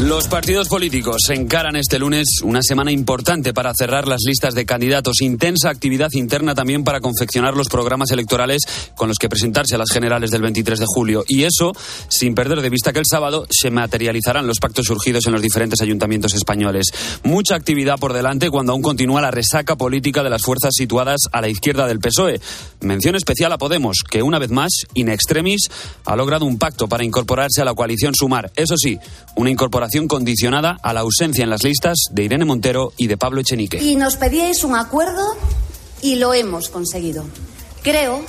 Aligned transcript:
Los 0.00 0.28
partidos 0.28 0.68
políticos 0.68 1.28
encaran 1.28 1.76
este 1.76 1.98
lunes 1.98 2.40
una 2.42 2.62
semana 2.62 2.90
importante 2.90 3.52
para 3.52 3.74
cerrar 3.74 4.08
las 4.08 4.22
listas 4.24 4.54
de 4.54 4.64
candidatos. 4.64 5.20
Intensa 5.20 5.68
actividad 5.68 6.08
interna 6.14 6.54
también 6.54 6.84
para 6.84 7.00
confeccionar 7.00 7.54
los 7.54 7.68
programas 7.68 8.10
electorales 8.10 8.62
con 8.96 9.08
los 9.08 9.18
que 9.18 9.28
presentarse 9.28 9.74
a 9.74 9.78
las 9.78 9.90
generales 9.90 10.30
del 10.30 10.40
23 10.40 10.78
de 10.78 10.86
julio. 10.88 11.22
Y 11.28 11.44
eso 11.44 11.74
sin 12.08 12.34
perder 12.34 12.62
de 12.62 12.70
vista 12.70 12.94
que 12.94 12.98
el 12.98 13.04
sábado 13.04 13.46
se 13.50 13.70
materializarán 13.70 14.46
los 14.46 14.58
pactos 14.58 14.86
surgidos 14.86 15.26
en 15.26 15.34
los 15.34 15.42
diferentes 15.42 15.82
ayuntamientos 15.82 16.32
españoles. 16.32 16.86
Mucha 17.22 17.54
actividad 17.54 17.98
por 17.98 18.14
delante 18.14 18.48
cuando 18.48 18.72
aún 18.72 18.80
continúa 18.80 19.20
la 19.20 19.30
resaca 19.30 19.76
política 19.76 20.22
de 20.22 20.30
las 20.30 20.40
fuerzas 20.40 20.72
situadas 20.74 21.20
a 21.30 21.42
la 21.42 21.50
izquierda 21.50 21.86
del 21.86 22.00
PSOE. 22.00 22.40
Mención 22.80 23.16
especial 23.16 23.52
a 23.52 23.58
Podemos, 23.58 23.98
que 24.10 24.22
una 24.22 24.38
vez 24.38 24.50
más, 24.50 24.70
in 24.94 25.10
extremis, 25.10 25.68
ha 26.06 26.16
logrado 26.16 26.46
un 26.46 26.56
pacto 26.56 26.88
para 26.88 27.04
incorporarse 27.04 27.60
a 27.60 27.66
la 27.66 27.74
coalición 27.74 28.14
Sumar. 28.14 28.50
Eso 28.56 28.76
sí, 28.78 28.98
una 29.36 29.50
incorporación 29.50 29.89
condicionada 30.08 30.78
a 30.82 30.92
la 30.92 31.00
ausencia 31.00 31.44
en 31.44 31.50
las 31.50 31.62
listas 31.62 31.98
de 32.10 32.24
Irene 32.24 32.44
Montero 32.44 32.92
y 32.96 33.06
de 33.06 33.16
Pablo 33.16 33.40
Echenique. 33.40 33.82
Y 33.82 33.96
nos 33.96 34.16
pedíais 34.16 34.64
un 34.64 34.76
acuerdo 34.76 35.24
y 36.02 36.16
lo 36.16 36.34
hemos 36.34 36.68
conseguido. 36.68 37.24
Creo 37.82 38.22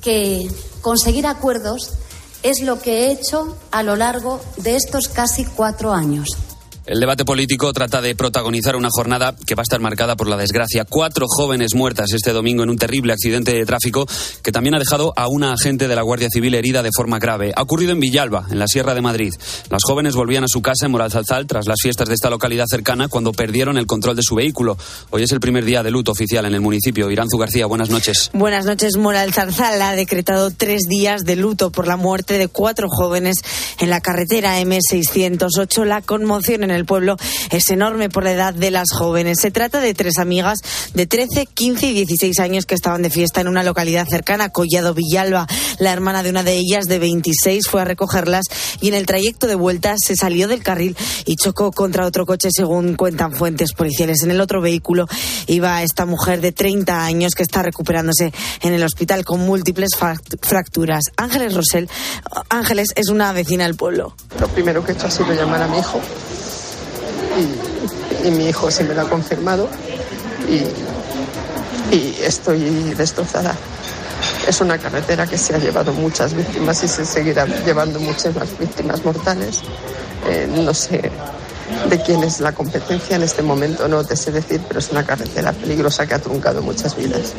que 0.00 0.48
conseguir 0.80 1.26
acuerdos 1.26 1.92
es 2.42 2.62
lo 2.62 2.80
que 2.80 3.06
he 3.06 3.12
hecho 3.12 3.56
a 3.70 3.82
lo 3.82 3.96
largo 3.96 4.40
de 4.56 4.76
estos 4.76 5.08
casi 5.08 5.44
cuatro 5.44 5.92
años. 5.92 6.36
El 6.86 7.00
debate 7.00 7.24
político 7.24 7.72
trata 7.72 8.00
de 8.00 8.14
protagonizar 8.14 8.76
una 8.76 8.90
jornada 8.92 9.34
que 9.44 9.56
va 9.56 9.62
a 9.62 9.64
estar 9.64 9.80
marcada 9.80 10.14
por 10.14 10.28
la 10.28 10.36
desgracia. 10.36 10.84
Cuatro 10.88 11.26
jóvenes 11.28 11.74
muertas 11.74 12.12
este 12.12 12.32
domingo 12.32 12.62
en 12.62 12.70
un 12.70 12.78
terrible 12.78 13.12
accidente 13.12 13.52
de 13.52 13.66
tráfico 13.66 14.06
que 14.40 14.52
también 14.52 14.76
ha 14.76 14.78
dejado 14.78 15.12
a 15.16 15.26
una 15.26 15.52
agente 15.52 15.88
de 15.88 15.96
la 15.96 16.02
Guardia 16.02 16.28
Civil 16.30 16.54
herida 16.54 16.84
de 16.84 16.90
forma 16.96 17.18
grave. 17.18 17.52
Ha 17.56 17.62
ocurrido 17.62 17.90
en 17.90 17.98
Villalba, 17.98 18.46
en 18.52 18.60
la 18.60 18.68
Sierra 18.68 18.94
de 18.94 19.00
Madrid. 19.00 19.34
Las 19.68 19.82
jóvenes 19.84 20.14
volvían 20.14 20.44
a 20.44 20.48
su 20.48 20.62
casa 20.62 20.86
en 20.86 20.92
Moralzalzal 20.92 21.48
tras 21.48 21.66
las 21.66 21.78
fiestas 21.82 22.06
de 22.06 22.14
esta 22.14 22.30
localidad 22.30 22.66
cercana 22.70 23.08
cuando 23.08 23.32
perdieron 23.32 23.78
el 23.78 23.86
control 23.86 24.14
de 24.14 24.22
su 24.22 24.36
vehículo. 24.36 24.78
Hoy 25.10 25.24
es 25.24 25.32
el 25.32 25.40
primer 25.40 25.64
día 25.64 25.82
de 25.82 25.90
luto 25.90 26.12
oficial 26.12 26.44
en 26.46 26.54
el 26.54 26.60
municipio. 26.60 27.10
Iranzu 27.10 27.36
García, 27.36 27.66
buenas 27.66 27.90
noches. 27.90 28.30
Buenas 28.32 28.64
noches. 28.64 28.96
Moralzarzal 28.96 29.82
ha 29.82 29.96
decretado 29.96 30.52
tres 30.52 30.82
días 30.88 31.24
de 31.24 31.34
luto 31.34 31.72
por 31.72 31.88
la 31.88 31.96
muerte 31.96 32.38
de 32.38 32.46
cuatro 32.46 32.86
jóvenes 32.88 33.38
en 33.80 33.90
la 33.90 34.00
carretera 34.00 34.60
M608. 34.60 35.84
La 35.84 36.00
conmoción 36.00 36.62
en 36.62 36.75
el 36.75 36.75
pueblo 36.84 37.16
es 37.50 37.70
enorme 37.70 38.08
por 38.08 38.24
la 38.24 38.32
edad 38.32 38.54
de 38.54 38.70
las 38.70 38.88
jóvenes. 38.92 39.38
Se 39.40 39.50
trata 39.50 39.80
de 39.80 39.94
tres 39.94 40.18
amigas 40.18 40.58
de 40.94 41.06
13, 41.06 41.46
15 41.46 41.86
y 41.86 41.92
16 41.94 42.38
años 42.40 42.66
que 42.66 42.74
estaban 42.74 43.02
de 43.02 43.10
fiesta 43.10 43.40
en 43.40 43.48
una 43.48 43.62
localidad 43.62 44.06
cercana, 44.08 44.50
Collado 44.50 44.94
Villalba. 44.94 45.46
La 45.78 45.92
hermana 45.92 46.22
de 46.22 46.30
una 46.30 46.42
de 46.42 46.56
ellas, 46.56 46.86
de 46.86 46.98
26, 46.98 47.68
fue 47.68 47.82
a 47.82 47.84
recogerlas 47.84 48.44
y 48.80 48.88
en 48.88 48.94
el 48.94 49.06
trayecto 49.06 49.46
de 49.46 49.54
vuelta 49.54 49.94
se 49.98 50.16
salió 50.16 50.48
del 50.48 50.62
carril 50.62 50.96
y 51.24 51.36
chocó 51.36 51.72
contra 51.72 52.06
otro 52.06 52.26
coche, 52.26 52.48
según 52.50 52.94
cuentan 52.94 53.32
fuentes 53.32 53.72
policiales. 53.72 54.22
En 54.22 54.30
el 54.30 54.40
otro 54.40 54.60
vehículo 54.60 55.06
iba 55.46 55.82
esta 55.82 56.06
mujer 56.06 56.40
de 56.40 56.52
30 56.52 57.04
años 57.04 57.34
que 57.34 57.42
está 57.42 57.62
recuperándose 57.62 58.32
en 58.62 58.72
el 58.72 58.82
hospital 58.82 59.24
con 59.24 59.40
múltiples 59.40 59.90
fracturas. 60.42 61.04
Ángeles 61.16 61.54
Rosell, 61.54 61.88
Ángeles 62.48 62.88
es 62.96 63.08
una 63.08 63.32
vecina 63.32 63.64
del 63.64 63.76
pueblo. 63.76 64.14
Lo 64.40 64.48
primero 64.48 64.84
que 64.84 64.92
he 64.92 64.94
hecho 64.94 65.06
ha 65.06 65.10
sido 65.10 65.32
llamar 65.32 65.62
a 65.62 65.68
mi 65.68 65.78
hijo 65.78 66.00
y, 67.36 68.30
mi 68.30 68.48
hijo 68.48 68.70
sí 68.70 68.82
me 68.82 68.94
lo 68.94 69.02
ha 69.02 69.08
confirmado 69.08 69.68
y, 70.48 71.94
y 71.94 72.16
estoy 72.22 72.94
destrozada. 72.94 73.54
Es 74.48 74.60
una 74.60 74.78
carretera 74.78 75.26
que 75.26 75.38
se 75.38 75.54
ha 75.54 75.58
llevado 75.58 75.92
muchas 75.92 76.34
víctimas 76.34 76.82
y 76.82 76.88
se 76.88 77.04
seguirá 77.04 77.46
llevando 77.64 78.00
muchas 78.00 78.34
más 78.34 78.58
víctimas 78.58 79.04
mortales. 79.04 79.62
Eh, 80.28 80.48
no 80.50 80.74
sé 80.74 81.10
de 81.88 82.02
quién 82.02 82.22
es 82.22 82.40
la 82.40 82.52
competencia 82.52 83.16
en 83.16 83.22
este 83.22 83.42
momento, 83.42 83.88
no 83.88 84.04
te 84.04 84.16
sé 84.16 84.30
decir, 84.32 84.60
pero 84.66 84.80
es 84.80 84.90
una 84.90 85.04
carretera 85.04 85.52
peligrosa 85.52 86.06
que 86.06 86.14
ha 86.14 86.18
truncado 86.18 86.62
muchas 86.62 86.96
vidas. 86.96 87.34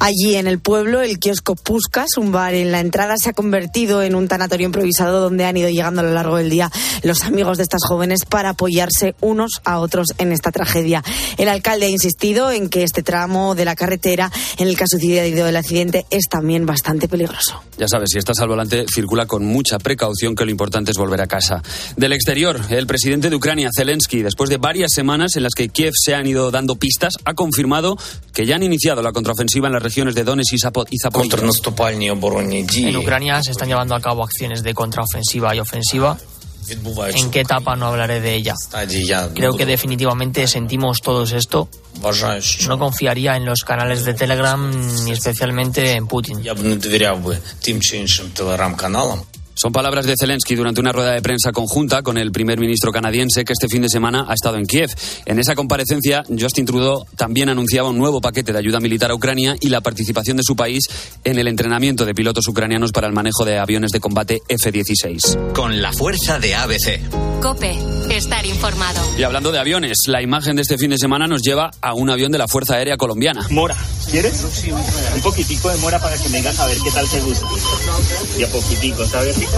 Allí 0.00 0.36
en 0.36 0.46
el 0.46 0.60
pueblo, 0.60 1.02
el 1.02 1.18
kiosco 1.18 1.56
Puscas, 1.56 2.16
un 2.16 2.32
bar 2.32 2.54
en 2.54 2.72
la 2.72 2.80
entrada, 2.80 3.18
se 3.18 3.28
ha 3.28 3.32
convertido 3.34 4.02
en 4.02 4.14
un 4.14 4.28
tanatorio 4.28 4.64
improvisado 4.64 5.20
donde 5.20 5.44
han 5.44 5.58
ido 5.58 5.68
llegando 5.68 6.00
a 6.00 6.04
lo 6.04 6.14
largo 6.14 6.38
del 6.38 6.48
día 6.48 6.70
los 7.02 7.22
amigos 7.24 7.58
de 7.58 7.64
estas 7.64 7.82
jóvenes 7.86 8.24
para 8.24 8.48
apoyarse 8.48 9.14
unos 9.20 9.60
a 9.62 9.78
otros 9.78 10.06
en 10.16 10.32
esta 10.32 10.52
tragedia. 10.52 11.04
El 11.36 11.50
alcalde 11.50 11.84
ha 11.84 11.90
insistido 11.90 12.50
en 12.50 12.70
que 12.70 12.82
este 12.82 13.02
tramo 13.02 13.54
de 13.54 13.66
la 13.66 13.76
carretera, 13.76 14.32
en 14.56 14.68
el 14.68 14.76
que 14.78 14.84
ha 14.84 14.86
sucedido 14.86 15.46
el 15.46 15.56
accidente, 15.56 16.06
es 16.08 16.28
también 16.30 16.64
bastante 16.64 17.06
peligroso. 17.06 17.62
Ya 17.76 17.86
sabes, 17.86 18.08
si 18.10 18.18
estás 18.18 18.38
al 18.38 18.48
volante, 18.48 18.86
circula 18.90 19.26
con 19.26 19.44
mucha 19.44 19.78
precaución, 19.78 20.34
que 20.34 20.46
lo 20.46 20.50
importante 20.50 20.92
es 20.92 20.96
volver 20.96 21.20
a 21.20 21.26
casa. 21.26 21.62
Del 21.98 22.14
exterior, 22.14 22.58
el 22.70 22.86
presidente 22.86 23.28
de 23.28 23.36
Ucrania, 23.36 23.68
Zelensky, 23.76 24.22
después 24.22 24.48
de 24.48 24.56
varias 24.56 24.92
semanas 24.94 25.36
en 25.36 25.42
las 25.42 25.52
que 25.52 25.68
Kiev 25.68 25.92
se 25.94 26.14
han 26.14 26.26
ido 26.26 26.50
dando 26.50 26.76
pistas, 26.76 27.16
ha 27.26 27.34
confirmado 27.34 27.98
que 28.32 28.46
ya 28.46 28.56
han 28.56 28.62
iniciado 28.62 29.02
la 29.02 29.12
contraofensiva 29.12 29.66
en 29.66 29.74
la 29.74 29.78
región 29.78 29.89
regiones 29.90 30.14
de 30.14 30.24
Donetsk 30.24 30.54
y 30.54 30.58
Zaporizhia. 30.98 31.40
En 32.88 32.96
Ucrania 32.96 33.42
se 33.42 33.50
están 33.50 33.68
llevando 33.68 33.94
a 33.94 34.00
cabo 34.00 34.22
acciones 34.24 34.62
de 34.62 34.72
contraofensiva 34.72 35.54
y 35.54 35.60
ofensiva. 35.60 36.16
¿En 37.16 37.30
qué 37.32 37.40
etapa 37.40 37.74
no 37.74 37.86
hablaré 37.86 38.20
de 38.20 38.34
ella? 38.34 38.54
Creo 39.34 39.56
que 39.56 39.66
definitivamente 39.66 40.46
sentimos 40.46 41.00
todos 41.00 41.32
esto. 41.32 41.68
No 42.68 42.78
confiaría 42.78 43.34
en 43.36 43.44
los 43.44 43.64
canales 43.64 44.04
de 44.04 44.14
Telegram 44.14 44.70
ni 45.04 45.10
especialmente 45.10 45.92
en 45.94 46.06
Putin. 46.06 46.40
Son 49.60 49.72
palabras 49.72 50.06
de 50.06 50.14
Zelensky 50.18 50.54
durante 50.54 50.80
una 50.80 50.90
rueda 50.90 51.12
de 51.12 51.20
prensa 51.20 51.52
conjunta 51.52 52.00
con 52.00 52.16
el 52.16 52.32
primer 52.32 52.58
ministro 52.58 52.92
canadiense 52.92 53.44
que 53.44 53.52
este 53.52 53.68
fin 53.68 53.82
de 53.82 53.90
semana 53.90 54.24
ha 54.26 54.32
estado 54.32 54.56
en 54.56 54.64
Kiev. 54.64 54.88
En 55.26 55.38
esa 55.38 55.54
comparecencia, 55.54 56.24
Justin 56.30 56.64
Trudeau 56.64 57.04
también 57.14 57.50
anunciaba 57.50 57.90
un 57.90 57.98
nuevo 57.98 58.22
paquete 58.22 58.54
de 58.54 58.58
ayuda 58.58 58.80
militar 58.80 59.10
a 59.10 59.14
Ucrania 59.14 59.56
y 59.60 59.68
la 59.68 59.82
participación 59.82 60.38
de 60.38 60.44
su 60.44 60.56
país 60.56 60.84
en 61.24 61.38
el 61.38 61.46
entrenamiento 61.46 62.06
de 62.06 62.14
pilotos 62.14 62.48
ucranianos 62.48 62.90
para 62.90 63.06
el 63.06 63.12
manejo 63.12 63.44
de 63.44 63.58
aviones 63.58 63.90
de 63.90 64.00
combate 64.00 64.40
F-16. 64.48 65.52
Con 65.52 65.82
la 65.82 65.92
fuerza 65.92 66.38
de 66.38 66.54
ABC. 66.54 67.40
Cope, 67.42 67.78
estar 68.08 68.46
informado. 68.46 69.00
Y 69.18 69.24
hablando 69.24 69.52
de 69.52 69.58
aviones, 69.58 69.98
la 70.06 70.22
imagen 70.22 70.56
de 70.56 70.62
este 70.62 70.78
fin 70.78 70.88
de 70.88 70.96
semana 70.96 71.26
nos 71.26 71.42
lleva 71.42 71.70
a 71.82 71.92
un 71.92 72.08
avión 72.08 72.32
de 72.32 72.38
la 72.38 72.48
Fuerza 72.48 72.76
Aérea 72.76 72.96
Colombiana. 72.96 73.46
Mora, 73.50 73.76
¿quieres? 74.10 74.42
Un 75.14 75.20
poquitico 75.20 75.68
de 75.68 75.76
mora 75.78 75.98
para 76.00 76.16
que 76.16 76.30
me 76.30 76.38
digas 76.38 76.58
a 76.60 76.66
ver 76.66 76.78
qué 76.82 76.90
tal 76.90 77.06
te 77.08 77.20
gusta. 77.20 77.46
Y 78.38 78.44
a 78.44 78.48
poquitico, 78.48 79.06
¿sabes? 79.06 79.49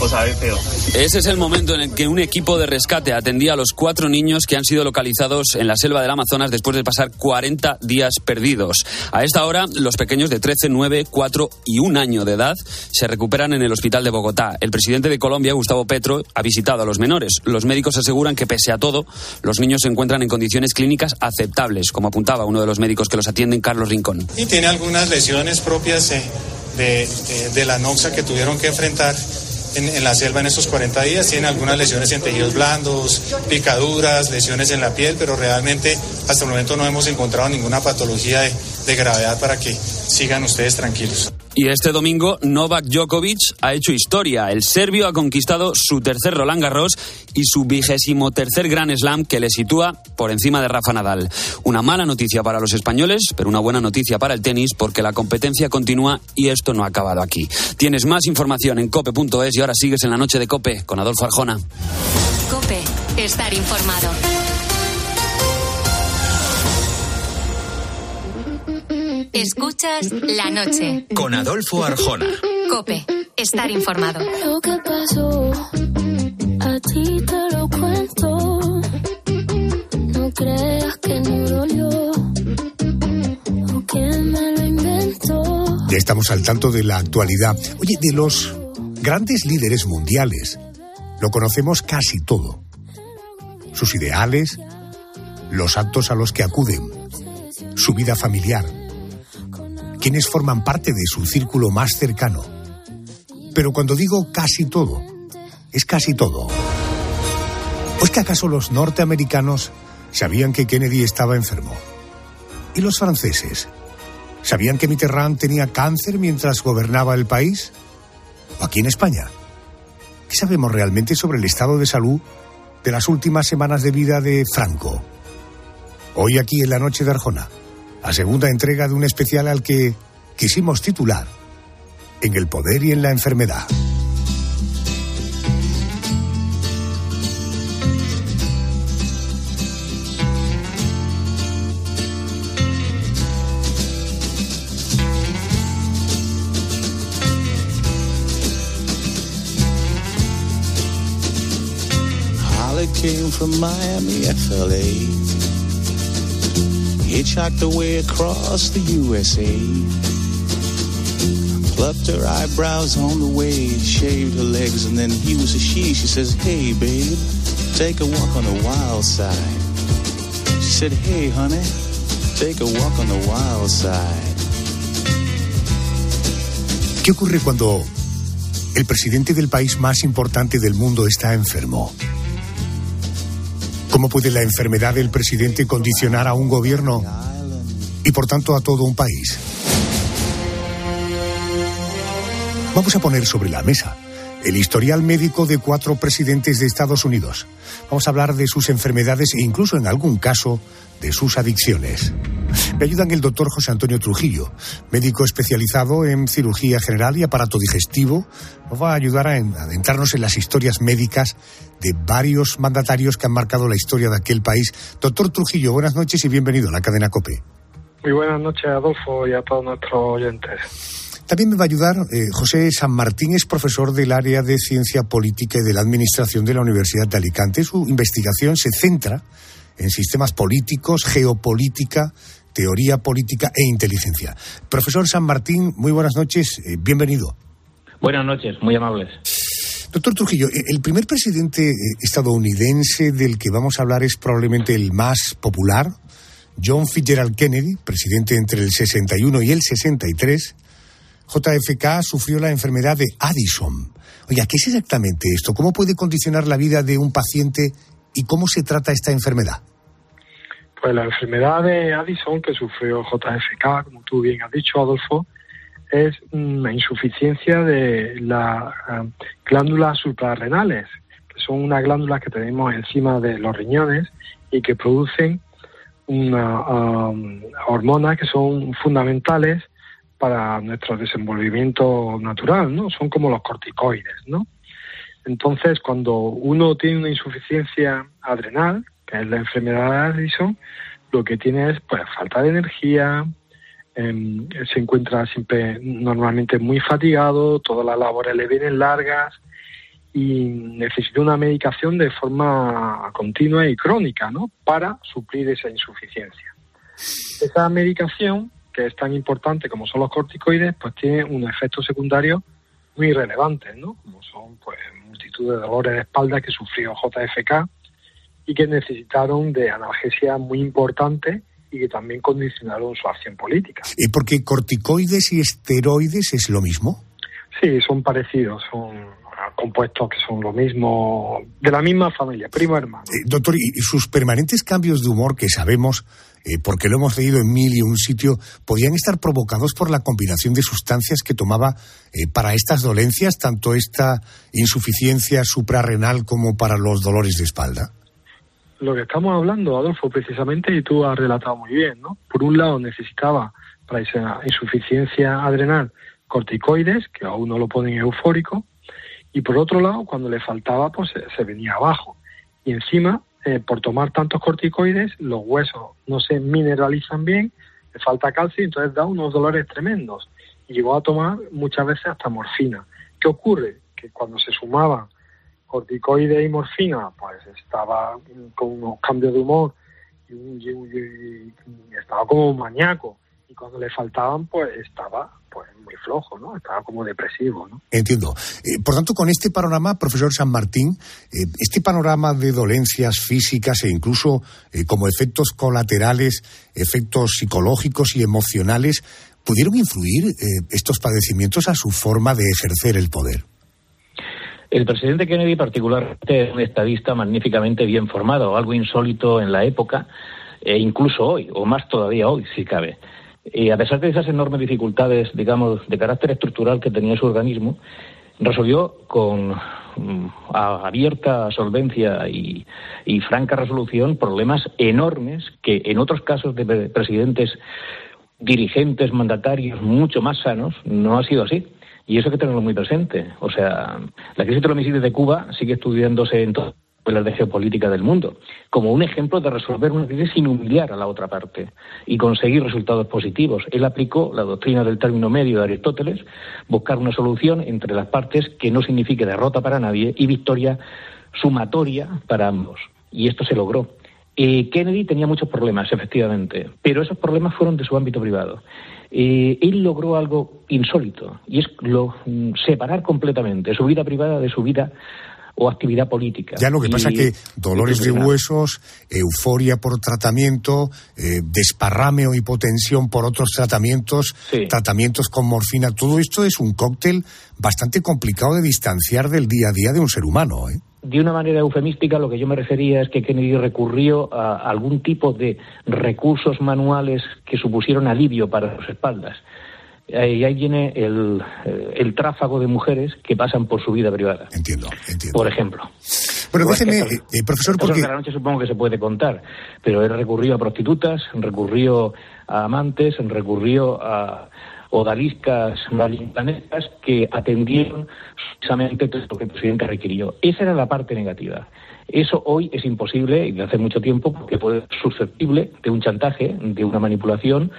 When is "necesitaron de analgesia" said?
318.68-320.38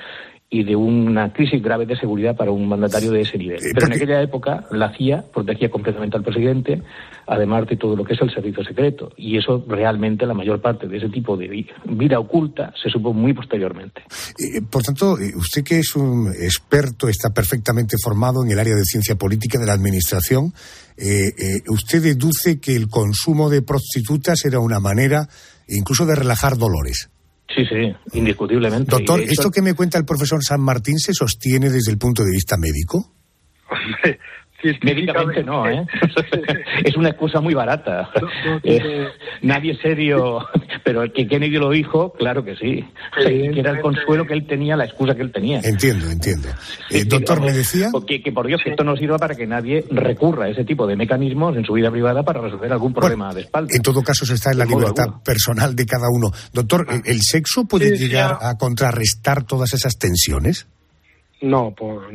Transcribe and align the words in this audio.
y 0.51 0.63
de 0.63 0.75
una 0.75 1.31
crisis 1.31 1.61
grave 1.61 1.85
de 1.85 1.95
seguridad 1.95 2.35
para 2.35 2.51
un 2.51 2.67
mandatario 2.67 3.11
de 3.11 3.21
ese 3.21 3.37
nivel. 3.37 3.59
Pero 3.71 3.85
en 3.85 3.93
aquella 3.93 4.21
época 4.21 4.65
la 4.71 4.91
CIA 4.97 5.25
protegía 5.31 5.69
completamente 5.69 6.17
al 6.17 6.23
presidente, 6.23 6.81
además 7.27 7.67
de 7.67 7.77
todo 7.77 7.95
lo 7.95 8.03
que 8.03 8.13
es 8.13 8.21
el 8.21 8.33
servicio 8.33 8.63
secreto. 8.63 9.11
Y 9.15 9.37
eso 9.37 9.63
realmente, 9.67 10.25
la 10.25 10.33
mayor 10.33 10.59
parte 10.59 10.87
de 10.87 10.97
ese 10.97 11.09
tipo 11.09 11.37
de 11.37 11.67
vida 11.85 12.19
oculta, 12.19 12.73
se 12.81 12.89
supo 12.89 13.13
muy 13.13 13.33
posteriormente. 13.33 14.01
Eh, 14.39 14.61
por 14.67 14.81
tanto, 14.81 15.19
eh, 15.19 15.33
usted 15.35 15.63
que 15.63 15.79
es 15.79 15.95
un 15.95 16.29
experto, 16.29 17.07
está 17.07 17.29
perfectamente 17.29 17.97
formado 18.03 18.43
en 18.43 18.51
el 18.51 18.57
área 18.57 18.73
de 18.73 18.85
ciencia 18.85 19.15
política 19.15 19.59
de 19.59 19.67
la 19.67 19.73
Administración, 19.73 20.51
eh, 20.97 21.61
usted 21.69 22.01
deduce 22.01 22.59
que 22.59 22.75
el 22.75 22.87
consumo 22.87 23.51
de 23.51 23.61
prostitutas 23.61 24.43
era 24.45 24.59
una 24.59 24.79
manera 24.79 25.29
incluso 25.67 26.07
de 26.07 26.15
relajar 26.15 26.57
dolores. 26.57 27.09
Sí, 27.55 27.65
sí, 27.65 27.95
indiscutiblemente. 28.13 28.91
Doctor, 28.91 29.21
¿esto 29.21 29.49
que 29.49 29.61
me 29.61 29.73
cuenta 29.73 29.97
el 29.97 30.05
profesor 30.05 30.43
San 30.43 30.61
Martín 30.61 30.99
se 30.99 31.13
sostiene 31.13 31.69
desde 31.69 31.91
el 31.91 31.97
punto 31.97 32.23
de 32.23 32.31
vista 32.31 32.55
médico? 32.57 33.13
Médicamente 34.81 35.43
no, 35.43 35.69
¿eh? 35.69 35.85
es 36.83 36.95
una 36.97 37.09
excusa 37.09 37.39
muy 37.39 37.53
barata. 37.53 38.09
Eh, 38.63 39.07
nadie 39.41 39.77
serio, 39.81 40.45
pero 40.83 41.03
el 41.03 41.13
que 41.13 41.27
Kennedy 41.27 41.57
lo 41.57 41.69
dijo, 41.69 42.11
claro 42.13 42.43
que 42.43 42.55
sí. 42.55 42.85
que 43.15 43.59
era 43.59 43.71
el 43.71 43.81
consuelo 43.81 44.25
que 44.25 44.33
él 44.33 44.45
tenía, 44.45 44.75
la 44.75 44.85
excusa 44.85 45.15
que 45.15 45.21
él 45.21 45.31
tenía. 45.31 45.61
Entiendo, 45.63 46.09
entiendo. 46.09 46.49
Eh, 46.89 47.05
doctor, 47.05 47.41
¿me 47.41 47.53
decía? 47.53 47.89
Que, 48.07 48.21
que, 48.21 48.31
por 48.31 48.47
Dios, 48.47 48.61
que 48.63 48.71
esto 48.71 48.83
no 48.83 48.95
sirva 48.95 49.17
para 49.17 49.35
que 49.35 49.47
nadie 49.47 49.85
recurra 49.91 50.45
a 50.45 50.49
ese 50.49 50.65
tipo 50.65 50.87
de 50.87 50.95
mecanismos 50.95 51.55
en 51.55 51.65
su 51.65 51.73
vida 51.73 51.89
privada 51.91 52.23
para 52.23 52.41
resolver 52.41 52.71
algún 52.71 52.93
problema 52.93 53.33
de 53.33 53.41
espalda. 53.41 53.73
En 53.73 53.81
todo 53.81 54.01
caso, 54.01 54.25
se 54.25 54.33
está 54.33 54.51
en 54.51 54.59
la 54.59 54.65
libertad 54.65 55.07
personal 55.23 55.75
de 55.75 55.85
cada 55.85 56.07
uno. 56.09 56.31
Doctor, 56.53 56.87
¿el 57.05 57.21
sexo 57.21 57.65
puede 57.65 57.97
llegar 57.97 58.37
a 58.41 58.57
contrarrestar 58.57 59.43
todas 59.43 59.73
esas 59.73 59.97
tensiones? 59.97 60.67
No, 61.41 61.73
por, 61.73 62.09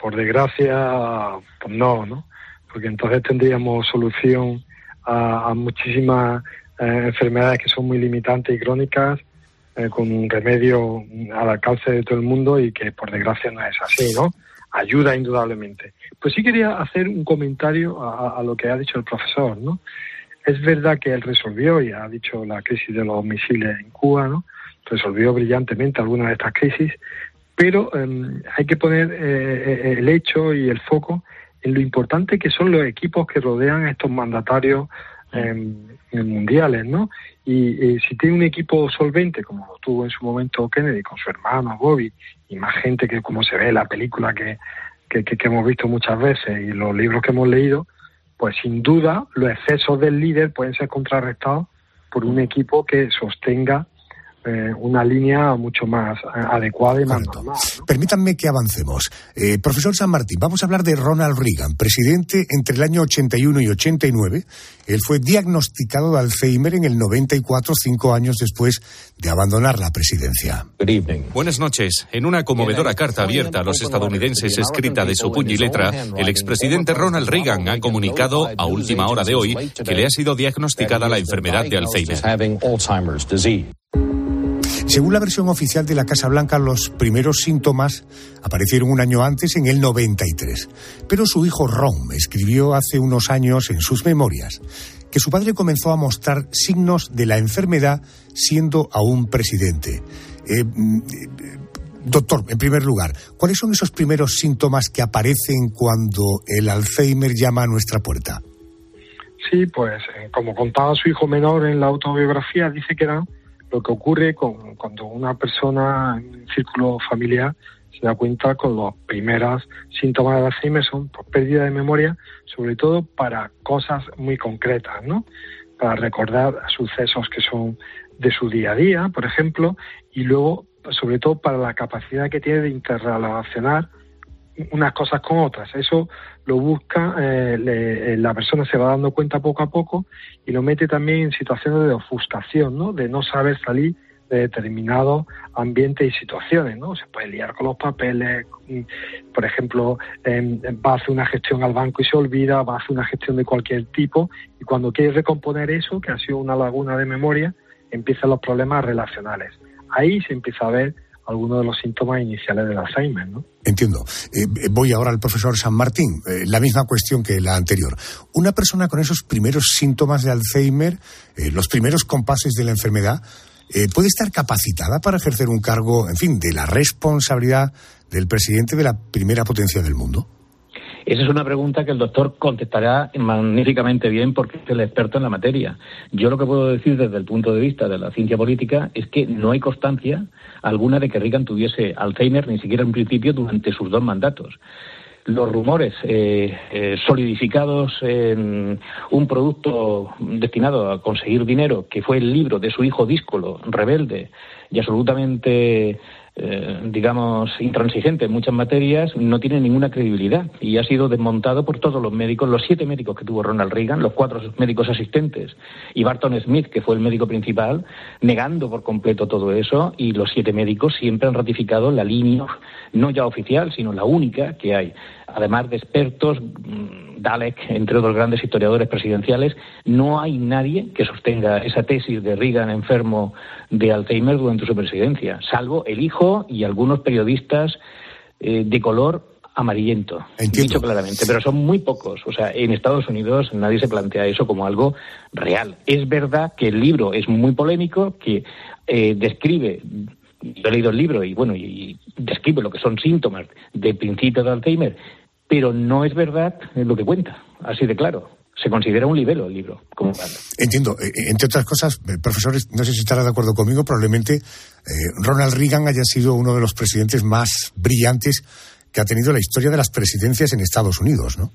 por 0.00 0.14
desgracia, 0.14 1.32
pues 1.60 1.74
no, 1.74 2.04
¿no? 2.04 2.26
Porque 2.70 2.88
entonces 2.88 3.22
tendríamos 3.22 3.86
solución 3.86 4.62
a, 5.04 5.54
muchísimas 5.54 6.42
eh, 6.78 7.04
enfermedades 7.06 7.60
que 7.60 7.68
son 7.68 7.86
muy 7.86 7.98
limitantes 7.98 8.54
y 8.54 8.58
crónicas 8.58 9.20
eh, 9.76 9.88
con 9.88 10.10
un 10.10 10.28
remedio 10.28 11.04
al 11.34 11.48
alcance 11.48 11.90
de 11.90 12.02
todo 12.02 12.18
el 12.18 12.24
mundo 12.24 12.58
y 12.58 12.72
que 12.72 12.92
por 12.92 13.10
desgracia 13.10 13.50
no 13.50 13.64
es 13.64 13.76
así, 13.80 14.12
¿no? 14.14 14.30
Ayuda 14.72 15.16
indudablemente. 15.16 15.94
Pues 16.20 16.34
sí 16.34 16.42
quería 16.42 16.78
hacer 16.78 17.08
un 17.08 17.24
comentario 17.24 18.02
a, 18.02 18.38
a 18.38 18.42
lo 18.42 18.56
que 18.56 18.68
ha 18.68 18.76
dicho 18.76 18.98
el 18.98 19.04
profesor, 19.04 19.56
¿no? 19.56 19.80
Es 20.46 20.60
verdad 20.60 20.98
que 21.00 21.12
él 21.12 21.22
resolvió, 21.22 21.80
y 21.80 21.90
ha 21.90 22.08
dicho 22.08 22.44
la 22.44 22.62
crisis 22.62 22.94
de 22.94 23.04
los 23.04 23.24
misiles 23.24 23.80
en 23.80 23.90
Cuba, 23.90 24.28
¿no? 24.28 24.44
Resolvió 24.84 25.34
brillantemente 25.34 26.00
algunas 26.00 26.28
de 26.28 26.34
estas 26.34 26.52
crisis, 26.52 26.92
pero 27.56 27.92
em, 27.96 28.42
hay 28.56 28.66
que 28.66 28.76
poner 28.76 29.10
eh, 29.10 29.16
eh, 29.18 29.94
el 29.98 30.08
hecho 30.08 30.54
y 30.54 30.68
el 30.68 30.80
foco 30.82 31.24
en 31.62 31.74
lo 31.74 31.80
importante 31.80 32.38
que 32.38 32.50
son 32.50 32.70
los 32.70 32.84
equipos 32.84 33.26
que 33.26 33.40
rodean 33.40 33.86
a 33.86 33.90
estos 33.90 34.10
mandatarios 34.10 34.88
em, 35.32 35.74
mundiales, 36.12 36.84
¿no? 36.84 37.10
Y, 37.44 37.98
si 38.00 38.16
tiene 38.16 38.36
un 38.36 38.42
equipo 38.42 38.88
solvente, 38.90 39.42
como 39.42 39.66
lo 39.66 39.78
tuvo 39.78 40.04
en 40.04 40.10
su 40.10 40.24
momento 40.24 40.68
Kennedy 40.68 41.02
con 41.02 41.16
su 41.18 41.30
hermano 41.30 41.78
Bobby, 41.78 42.12
y 42.48 42.56
más 42.56 42.74
gente 42.76 43.08
que 43.08 43.22
como 43.22 43.42
se 43.42 43.56
ve 43.56 43.68
en 43.68 43.74
la 43.74 43.86
película 43.86 44.34
que, 44.34 44.58
que, 45.08 45.24
que 45.24 45.48
hemos 45.48 45.66
visto 45.66 45.88
muchas 45.88 46.18
veces 46.18 46.60
y 46.60 46.72
los 46.72 46.94
libros 46.94 47.22
que 47.22 47.30
hemos 47.30 47.48
leído, 47.48 47.86
pues 48.36 48.56
sin 48.62 48.82
duda 48.82 49.26
los 49.34 49.50
excesos 49.50 49.98
del 49.98 50.20
líder 50.20 50.52
pueden 50.52 50.74
ser 50.74 50.88
contrarrestados 50.88 51.66
por 52.10 52.24
un 52.24 52.38
equipo 52.38 52.84
que 52.84 53.10
sostenga 53.10 53.86
eh, 54.46 54.72
una 54.78 55.04
línea 55.04 55.54
mucho 55.56 55.86
más 55.86 56.18
eh, 56.18 56.40
adecuada 56.50 57.02
y 57.02 57.04
más 57.04 57.20
normal. 57.22 57.56
Permítanme 57.86 58.36
que 58.36 58.48
avancemos. 58.48 59.10
Eh, 59.34 59.58
profesor 59.58 59.94
San 59.96 60.10
Martín, 60.10 60.38
vamos 60.40 60.62
a 60.62 60.66
hablar 60.66 60.82
de 60.84 60.94
Ronald 60.94 61.36
Reagan, 61.36 61.76
presidente 61.76 62.46
entre 62.50 62.76
el 62.76 62.82
año 62.82 63.02
81 63.02 63.60
y 63.60 63.68
89. 63.68 64.44
Él 64.86 65.00
fue 65.04 65.18
diagnosticado 65.18 66.12
de 66.12 66.20
Alzheimer 66.20 66.74
en 66.74 66.84
el 66.84 66.96
94, 66.96 67.74
cinco 67.74 68.14
años 68.14 68.36
después 68.38 68.80
de 69.18 69.28
abandonar 69.30 69.80
la 69.80 69.90
presidencia. 69.90 70.66
Buenas 71.34 71.58
noches. 71.58 72.06
En 72.12 72.24
una 72.24 72.44
conmovedora 72.44 72.94
carta 72.94 73.24
abierta 73.24 73.60
a 73.60 73.62
los 73.64 73.82
estadounidenses 73.82 74.56
escrita 74.58 75.04
de 75.04 75.16
su 75.16 75.32
puño 75.32 75.52
y 75.52 75.58
letra, 75.58 75.90
el 76.16 76.28
expresidente 76.28 76.94
Ronald 76.94 77.28
Reagan 77.28 77.68
ha 77.68 77.80
comunicado 77.80 78.48
a 78.56 78.66
última 78.66 79.08
hora 79.08 79.24
de 79.24 79.34
hoy 79.34 79.56
que 79.84 79.94
le 79.94 80.06
ha 80.06 80.10
sido 80.10 80.36
diagnosticada 80.36 81.08
la 81.08 81.18
enfermedad 81.18 81.64
de 81.64 81.78
Alzheimer. 81.78 82.18
Según 84.86 85.12
la 85.12 85.18
versión 85.18 85.48
oficial 85.48 85.84
de 85.84 85.96
la 85.96 86.06
Casa 86.06 86.28
Blanca, 86.28 86.58
los 86.58 86.90
primeros 86.90 87.38
síntomas 87.38 88.06
aparecieron 88.42 88.90
un 88.90 89.00
año 89.00 89.24
antes, 89.24 89.56
en 89.56 89.66
el 89.66 89.80
93. 89.80 90.68
Pero 91.08 91.26
su 91.26 91.44
hijo 91.44 91.66
Ron 91.66 92.12
escribió 92.12 92.72
hace 92.72 92.98
unos 92.98 93.28
años 93.30 93.70
en 93.70 93.80
sus 93.80 94.04
memorias 94.04 94.60
que 95.10 95.20
su 95.20 95.30
padre 95.30 95.54
comenzó 95.54 95.92
a 95.92 95.96
mostrar 95.96 96.46
signos 96.52 97.14
de 97.14 97.26
la 97.26 97.38
enfermedad 97.38 98.02
siendo 98.34 98.88
aún 98.92 99.26
presidente. 99.26 100.02
Eh, 100.46 100.64
doctor, 102.04 102.44
en 102.48 102.58
primer 102.58 102.84
lugar, 102.84 103.12
¿cuáles 103.36 103.58
son 103.58 103.72
esos 103.72 103.90
primeros 103.90 104.36
síntomas 104.36 104.88
que 104.88 105.02
aparecen 105.02 105.70
cuando 105.74 106.42
el 106.46 106.68
Alzheimer 106.68 107.32
llama 107.34 107.62
a 107.62 107.66
nuestra 107.66 108.00
puerta? 108.00 108.40
Sí, 109.50 109.66
pues 109.66 110.02
eh, 110.18 110.28
como 110.32 110.54
contaba 110.54 110.94
su 110.94 111.08
hijo 111.08 111.26
menor 111.26 111.66
en 111.66 111.80
la 111.80 111.86
autobiografía, 111.86 112.70
dice 112.70 112.94
que 112.96 113.04
era 113.04 113.22
lo 113.70 113.82
que 113.82 113.92
ocurre 113.92 114.34
con, 114.34 114.76
cuando 114.76 115.06
una 115.06 115.34
persona 115.34 116.16
en 116.18 116.42
un 116.42 116.48
círculo 116.48 116.98
familiar 117.08 117.54
se 117.98 118.06
da 118.06 118.14
cuenta 118.14 118.54
con 118.54 118.76
los 118.76 118.94
primeros 119.06 119.66
síntomas 120.00 120.40
de 120.40 120.46
Alzheimer 120.46 120.84
son 120.84 121.08
pues, 121.08 121.26
pérdida 121.28 121.64
de 121.64 121.70
memoria, 121.70 122.16
sobre 122.44 122.76
todo 122.76 123.02
para 123.02 123.50
cosas 123.62 124.04
muy 124.16 124.36
concretas, 124.36 125.02
¿no? 125.04 125.24
Para 125.78 125.96
recordar 125.96 126.54
sucesos 126.68 127.28
que 127.28 127.40
son 127.40 127.78
de 128.18 128.30
su 128.30 128.48
día 128.48 128.72
a 128.72 128.74
día, 128.74 129.10
por 129.12 129.24
ejemplo, 129.24 129.76
y 130.12 130.24
luego, 130.24 130.66
sobre 130.90 131.18
todo, 131.18 131.38
para 131.38 131.58
la 131.58 131.74
capacidad 131.74 132.30
que 132.30 132.40
tiene 132.40 132.60
de 132.60 132.70
interrelacionar 132.70 133.88
unas 134.70 134.92
cosas 134.92 135.20
con 135.20 135.38
otras. 135.38 135.74
Eso 135.74 136.08
lo 136.44 136.56
busca, 136.56 137.14
eh, 137.18 137.58
eh, 137.66 138.16
la 138.18 138.34
persona 138.34 138.64
se 138.64 138.78
va 138.78 138.88
dando 138.88 139.10
cuenta 139.10 139.40
poco 139.40 139.62
a 139.62 139.70
poco 139.70 140.06
y 140.44 140.52
lo 140.52 140.62
mete 140.62 140.88
también 140.88 141.22
en 141.22 141.32
situaciones 141.32 141.88
de 141.88 141.94
ofuscación, 141.94 142.76
¿no? 142.76 142.92
De 142.92 143.08
no 143.08 143.22
saber 143.22 143.58
salir 143.60 143.94
de 144.30 144.40
determinados 144.40 145.24
ambientes 145.54 146.08
y 146.08 146.18
situaciones, 146.18 146.76
¿no? 146.78 146.96
Se 146.96 147.06
puede 147.06 147.28
liar 147.28 147.54
con 147.54 147.66
los 147.66 147.76
papeles, 147.76 148.46
mm, 148.68 148.80
por 149.32 149.44
ejemplo, 149.44 149.98
va 150.26 150.92
a 150.92 150.94
hacer 150.96 151.10
una 151.10 151.26
gestión 151.26 151.62
al 151.62 151.72
banco 151.72 152.02
y 152.02 152.04
se 152.04 152.16
olvida, 152.16 152.62
va 152.62 152.74
a 152.74 152.78
hacer 152.78 152.92
una 152.92 153.04
gestión 153.04 153.36
de 153.36 153.44
cualquier 153.44 153.84
tipo 153.86 154.28
y 154.60 154.64
cuando 154.64 154.92
quiere 154.92 155.12
recomponer 155.12 155.70
eso, 155.70 156.00
que 156.00 156.10
ha 156.10 156.18
sido 156.18 156.38
una 156.38 156.56
laguna 156.56 156.96
de 156.96 157.04
memoria, 157.04 157.54
empiezan 157.90 158.30
los 158.30 158.40
problemas 158.40 158.84
relacionales. 158.84 159.52
Ahí 159.90 160.20
se 160.22 160.32
empieza 160.32 160.66
a 160.66 160.70
ver 160.70 160.94
algunos 161.26 161.58
de 161.58 161.64
los 161.64 161.76
síntomas 161.82 162.22
iniciales 162.22 162.68
del 162.68 162.78
Alzheimer, 162.78 163.28
¿no? 163.28 163.44
Entiendo. 163.64 164.04
Eh, 164.32 164.68
voy 164.70 164.92
ahora 164.92 165.10
al 165.10 165.18
profesor 165.18 165.56
San 165.56 165.74
Martín. 165.74 166.22
Eh, 166.26 166.44
la 166.46 166.60
misma 166.60 166.84
cuestión 166.84 167.22
que 167.22 167.40
la 167.40 167.56
anterior. 167.56 167.96
Una 168.34 168.52
persona 168.52 168.88
con 168.88 169.00
esos 169.00 169.22
primeros 169.22 169.72
síntomas 169.74 170.22
de 170.22 170.30
Alzheimer, 170.30 170.98
eh, 171.36 171.50
los 171.50 171.68
primeros 171.68 172.04
compases 172.04 172.52
de 172.54 172.64
la 172.64 172.70
enfermedad, 172.70 173.20
puede 173.92 174.06
estar 174.06 174.30
capacitada 174.30 175.00
para 175.00 175.16
ejercer 175.16 175.48
un 175.48 175.58
cargo, 175.58 176.08
en 176.08 176.14
fin, 176.14 176.38
de 176.38 176.52
la 176.52 176.66
responsabilidad 176.66 177.72
del 178.08 178.28
presidente 178.28 178.76
de 178.76 178.84
la 178.84 178.96
primera 178.96 179.42
potencia 179.42 179.82
del 179.82 179.96
mundo. 179.96 180.35
Esa 181.06 181.22
es 181.22 181.28
una 181.28 181.44
pregunta 181.44 181.84
que 181.84 181.92
el 181.92 181.98
doctor 181.98 182.34
contestará 182.36 183.12
magníficamente 183.16 184.08
bien 184.08 184.34
porque 184.34 184.58
es 184.58 184.68
el 184.68 184.80
experto 184.80 185.18
en 185.18 185.22
la 185.22 185.30
materia. 185.30 185.78
Yo 186.10 186.30
lo 186.30 186.36
que 186.36 186.44
puedo 186.44 186.66
decir 186.66 186.96
desde 186.96 187.16
el 187.16 187.24
punto 187.24 187.54
de 187.54 187.60
vista 187.60 187.88
de 187.88 187.96
la 187.96 188.10
ciencia 188.10 188.36
política 188.36 188.90
es 188.92 189.06
que 189.06 189.24
no 189.24 189.52
hay 189.52 189.60
constancia 189.60 190.26
alguna 190.62 190.98
de 190.98 191.08
que 191.08 191.20
Reagan 191.20 191.44
tuviese 191.44 191.94
Alzheimer 191.96 192.48
ni 192.48 192.58
siquiera 192.58 192.82
en 192.82 192.90
principio 192.90 193.32
durante 193.32 193.70
sus 193.70 193.88
dos 193.88 194.02
mandatos 194.02 194.58
los 195.26 195.50
rumores 195.50 195.92
eh, 196.04 196.56
eh, 196.70 196.96
solidificados 197.04 197.98
en 198.02 198.78
un 199.10 199.26
producto 199.26 200.14
destinado 200.20 200.92
a 200.92 201.02
conseguir 201.02 201.44
dinero, 201.44 201.86
que 201.90 202.00
fue 202.00 202.18
el 202.18 202.32
libro 202.32 202.60
de 202.60 202.70
su 202.70 202.84
hijo 202.84 203.06
díscolo, 203.06 203.60
rebelde 203.66 204.30
y 204.70 204.78
absolutamente 204.78 205.98
eh, 206.38 206.80
digamos, 206.84 207.50
intransigente 207.60 208.26
en 208.26 208.32
muchas 208.32 208.52
materias, 208.52 209.16
no 209.16 209.40
tiene 209.40 209.58
ninguna 209.58 209.90
credibilidad 209.90 210.44
y 210.60 210.76
ha 210.76 210.84
sido 210.84 211.08
desmontado 211.08 211.64
por 211.64 211.78
todos 211.78 212.02
los 212.02 212.12
médicos, 212.12 212.46
los 212.50 212.62
siete 212.66 212.84
médicos 212.84 213.16
que 213.16 213.24
tuvo 213.24 213.42
Ronald 213.42 213.72
Reagan, 213.72 214.02
los 214.02 214.12
cuatro 214.12 214.42
médicos 214.58 214.86
asistentes 214.90 215.56
y 215.94 216.04
Barton 216.04 216.38
Smith, 216.42 216.66
que 216.66 216.82
fue 216.82 216.94
el 216.94 217.00
médico 217.00 217.26
principal, 217.26 217.86
negando 218.20 218.68
por 218.68 218.82
completo 218.82 219.26
todo 219.26 219.50
eso 219.50 219.94
y 219.96 220.12
los 220.12 220.30
siete 220.30 220.52
médicos 220.52 220.94
siempre 220.96 221.26
han 221.26 221.32
ratificado 221.32 221.90
la 221.90 222.04
línea, 222.04 222.44
no 222.92 223.08
ya 223.08 223.24
oficial, 223.24 223.72
sino 223.72 223.94
la 223.94 224.04
única 224.04 224.58
que 224.58 224.74
hay. 224.74 224.92
Además 225.36 225.68
de 225.68 225.76
expertos, 225.76 226.40
mm, 226.40 227.20
Dalek, 227.20 227.58
entre 227.68 227.98
otros 227.98 228.14
grandes 228.14 228.42
historiadores 228.42 228.88
presidenciales, 228.88 229.54
no 229.84 230.18
hay 230.18 230.38
nadie 230.38 230.92
que 230.94 231.04
sostenga 231.04 231.58
esa 231.58 231.82
tesis 231.82 232.22
de 232.22 232.36
Reagan 232.36 232.70
enfermo 232.70 233.34
de 233.70 233.92
Alzheimer 233.92 234.38
durante 234.38 234.64
su 234.64 234.74
presidencia, 234.74 235.38
salvo 235.50 235.84
el 235.84 236.00
hijo 236.00 236.46
y 236.48 236.64
algunos 236.64 237.00
periodistas 237.00 237.78
eh, 238.40 238.64
de 238.64 238.80
color 238.80 239.22
amarillento, 239.54 240.24
dicho 240.52 240.80
claramente, 240.80 241.24
pero 241.26 241.40
son 241.40 241.56
muy 241.56 241.78
pocos. 241.78 242.20
O 242.26 242.32
sea, 242.32 242.50
en 242.52 242.72
Estados 242.72 243.08
Unidos 243.08 243.52
nadie 243.54 243.78
se 243.78 243.88
plantea 243.88 244.26
eso 244.26 244.46
como 244.46 244.66
algo 244.66 244.94
real. 245.32 245.76
Es 245.86 246.06
verdad 246.08 246.52
que 246.56 246.68
el 246.68 246.78
libro 246.78 247.14
es 247.14 247.26
muy 247.26 247.52
polémico, 247.52 248.16
que 248.18 248.44
eh, 248.86 249.14
describe, 249.16 249.80
yo 250.42 250.68
he 250.68 250.70
leído 250.70 250.90
el 250.90 250.98
libro 250.98 251.24
y 251.24 251.32
bueno, 251.32 251.56
y, 251.56 251.98
describe 252.18 252.62
lo 252.62 252.70
que 252.70 252.78
son 252.78 252.98
síntomas 252.98 253.46
de 253.72 253.94
principio 253.94 254.44
de 254.44 254.50
Alzheimer, 254.50 254.96
pero 255.48 255.72
no 255.72 256.04
es 256.04 256.14
verdad 256.14 256.54
lo 256.74 256.96
que 256.96 257.04
cuenta, 257.04 257.42
así 257.62 257.86
de 257.86 257.96
claro 257.96 258.36
se 258.62 258.70
considera 258.70 259.06
un 259.06 259.16
libelo 259.16 259.46
el 259.46 259.54
libro. 259.54 259.82
Como 259.94 260.12
Entiendo. 260.58 260.92
Eh, 260.92 261.08
eh, 261.08 261.30
entre 261.30 261.46
otras 261.46 261.64
cosas, 261.64 262.00
eh, 262.08 262.18
profesores, 262.22 262.68
no 262.72 262.84
sé 262.84 262.92
si 262.92 263.00
estará 263.00 263.22
de 263.22 263.30
acuerdo 263.30 263.52
conmigo, 263.54 263.84
probablemente 263.84 264.40
Ronald 265.22 265.54
Reagan 265.54 265.88
haya 265.88 266.04
sido 266.04 266.34
uno 266.34 266.54
de 266.54 266.60
los 266.60 266.72
presidentes 266.72 267.24
más 267.24 267.72
brillantes 267.76 268.44
que 268.92 269.00
ha 269.00 269.04
tenido 269.04 269.32
la 269.32 269.40
historia 269.40 269.68
de 269.68 269.76
las 269.76 269.90
presidencias 269.90 270.52
en 270.52 270.60
Estados 270.60 271.00
Unidos, 271.00 271.38
¿no? 271.38 271.50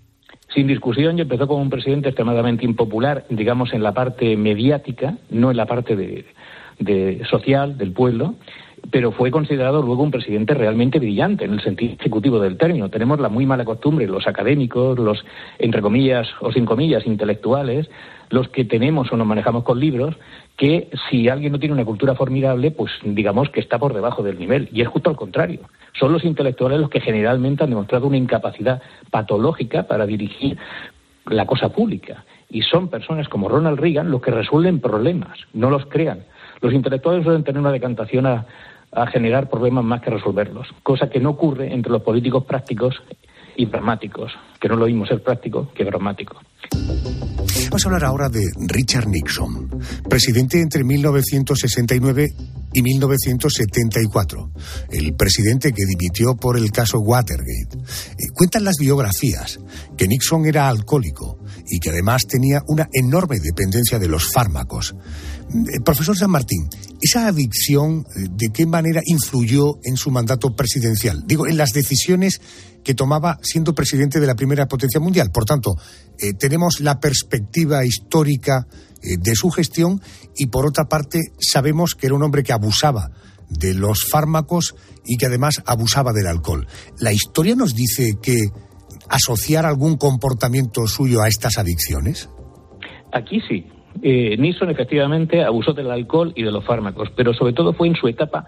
Sin 0.54 0.68
discusión, 0.68 1.18
y 1.18 1.22
empezó 1.22 1.48
como 1.48 1.62
un 1.62 1.70
presidente 1.70 2.10
extremadamente 2.10 2.66
impopular, 2.66 3.26
digamos, 3.30 3.74
en 3.74 3.82
la 3.82 3.94
parte 3.94 4.36
mediática, 4.36 5.18
no 5.30 5.50
en 5.50 5.58
la 5.58 5.66
parte 5.66 5.96
de 5.96 7.26
social 7.30 7.78
del 7.78 7.94
pueblo, 7.94 8.36
pero 8.90 9.12
fue 9.12 9.30
considerado 9.32 9.82
luego 9.82 10.04
un 10.04 10.12
presidente 10.12 10.54
realmente 10.54 11.00
brillante 11.00 11.46
en 11.46 11.54
el 11.54 11.62
sentido 11.62 11.94
ejecutivo 11.94 12.40
del 12.40 12.58
término. 12.58 12.90
Tenemos 12.90 13.20
la 13.20 13.30
muy 13.30 13.46
mala 13.46 13.64
costumbre, 13.64 14.08
los 14.08 14.28
académicos, 14.28 14.98
los, 14.98 15.24
entre 15.60 15.82
comillas 15.82 16.28
o 16.40 16.52
sin 16.52 16.66
comillas, 16.66 17.06
intelectuales, 17.06 17.90
los 18.30 18.50
que 18.50 18.66
tenemos 18.66 19.12
o 19.12 19.18
nos 19.18 19.28
manejamos 19.28 19.64
con 19.64 19.80
libros, 19.80 20.16
que 20.58 20.90
si 21.10 21.30
alguien 21.30 21.52
no 21.52 21.60
tiene 21.60 21.74
una 21.74 21.86
cultura 21.86 22.16
formidable, 22.16 22.72
pues 22.72 22.92
digamos 23.04 23.50
que 23.50 23.60
está 23.60 23.78
por 23.78 23.94
debajo 23.94 24.24
del 24.24 24.40
nivel. 24.40 24.70
Y 24.72 24.82
es 24.82 24.88
justo 24.88 25.10
al 25.10 25.16
contrario. 25.16 25.62
Son 26.00 26.12
los 26.12 26.24
intelectuales 26.24 26.80
los 26.80 26.90
que 26.90 27.02
generalmente 27.02 27.64
han 27.64 27.70
demostrado 27.70 28.08
una 28.08 28.18
incapacidad 28.18 28.82
patológica 29.12 29.84
para 29.84 30.06
dirigir 30.06 30.58
la 31.26 31.46
cosa 31.46 31.70
pública. 31.70 32.26
Y 32.50 32.64
son 32.64 32.90
personas 32.90 33.30
como 33.30 33.48
Ronald 33.48 33.80
Reagan 33.80 34.12
los 34.12 34.22
que 34.22 34.32
resuelven 34.32 34.80
problemas, 34.80 35.38
no 35.54 35.70
los 35.70 35.86
crean. 35.86 36.24
Los 36.62 36.74
intelectuales 36.74 37.24
suelen 37.24 37.44
tener 37.44 37.60
una 37.60 37.72
decantación 37.72 38.26
a, 38.26 38.46
a 38.92 39.08
generar 39.08 39.50
problemas 39.50 39.84
más 39.84 40.02
que 40.02 40.10
resolverlos, 40.10 40.68
cosa 40.84 41.10
que 41.10 41.20
no 41.20 41.32
ocurre 41.32 41.74
entre 41.74 41.92
los 41.92 42.02
políticos 42.02 42.46
prácticos 42.46 42.96
y 43.56 43.66
pragmáticos, 43.66 44.32
que 44.60 44.68
no 44.68 44.76
lo 44.76 44.86
mismo 44.86 45.06
ser 45.06 45.22
práctico 45.22 45.72
que 45.74 45.86
pragmático. 45.86 46.38
Vamos 47.70 47.86
a 47.86 47.90
hablar 47.90 48.04
ahora 48.04 48.30
de 48.30 48.44
Richard 48.68 49.08
Nixon, 49.08 49.70
presidente 50.10 50.60
entre 50.60 50.84
1969 50.84 52.28
y 52.74 52.82
1974, 52.82 54.52
el 54.92 55.14
presidente 55.16 55.72
que 55.72 55.86
dimitió 55.86 56.36
por 56.36 56.58
el 56.58 56.72
caso 56.72 57.00
Watergate. 57.00 57.78
Eh, 57.78 58.28
cuentan 58.34 58.66
las 58.66 58.76
biografías 58.80 59.60
que 59.98 60.08
Nixon 60.08 60.46
era 60.46 60.68
alcohólico 60.68 61.41
y 61.68 61.80
que 61.80 61.90
además 61.90 62.26
tenía 62.28 62.62
una 62.68 62.90
enorme 62.94 63.40
dependencia 63.40 64.00
de 64.00 64.08
los 64.08 64.32
fármacos. 64.32 64.96
Eh, 65.50 65.80
profesor 65.84 66.18
San 66.18 66.32
Martín, 66.32 66.70
¿esa 67.02 67.28
adicción 67.28 68.06
eh, 68.16 68.28
de 68.32 68.50
qué 68.50 68.66
manera 68.66 69.02
influyó 69.06 69.80
en 69.84 69.98
su 69.98 70.12
mandato 70.12 70.56
presidencial? 70.56 71.24
Digo, 71.26 71.48
en 71.48 71.58
las 71.58 71.74
decisiones 71.74 72.42
que 72.84 72.96
tomaba 72.96 73.40
siendo 73.44 73.76
presidente 73.76 74.20
de 74.20 74.28
la 74.28 74.36
primera 74.36 74.68
potencia 74.68 75.00
mundial. 75.00 75.32
Por 75.32 75.46
tanto, 75.46 75.76
eh, 76.18 76.34
tenemos 76.34 76.80
la 76.80 77.00
perspectiva 77.00 77.86
histórica 77.86 78.68
de 79.02 79.34
su 79.34 79.50
gestión 79.50 80.00
y, 80.38 80.46
por 80.48 80.68
otra 80.68 80.86
parte, 80.86 81.20
sabemos 81.40 81.96
que 81.96 82.06
era 82.06 82.14
un 82.14 82.22
hombre 82.22 82.44
que 82.44 82.54
abusaba 82.54 83.10
de 83.50 83.74
los 83.74 84.06
fármacos 84.06 84.76
y 85.06 85.18
que 85.18 85.26
además 85.26 85.62
abusaba 85.66 86.14
del 86.14 86.28
alcohol. 86.28 86.68
¿La 87.00 87.12
historia 87.12 87.56
nos 87.56 87.74
dice 87.74 88.18
que 88.22 88.52
asociar 89.12 89.66
algún 89.66 89.98
comportamiento 89.98 90.88
suyo 90.88 91.22
a 91.22 91.28
estas 91.28 91.58
adicciones? 91.58 92.30
Aquí 93.12 93.42
sí, 93.42 93.68
eh, 94.02 94.38
Nixon 94.38 94.70
efectivamente 94.70 95.44
abusó 95.44 95.74
del 95.74 95.92
alcohol 95.92 96.34
y 96.36 96.44
de 96.44 96.52
los 96.52 96.66
fármacos, 96.66 97.10
pero 97.16 97.34
sobre 97.34 97.54
todo 97.54 97.74
fue 97.74 97.90
en 97.90 97.96
su 97.96 98.08
etapa 98.08 98.46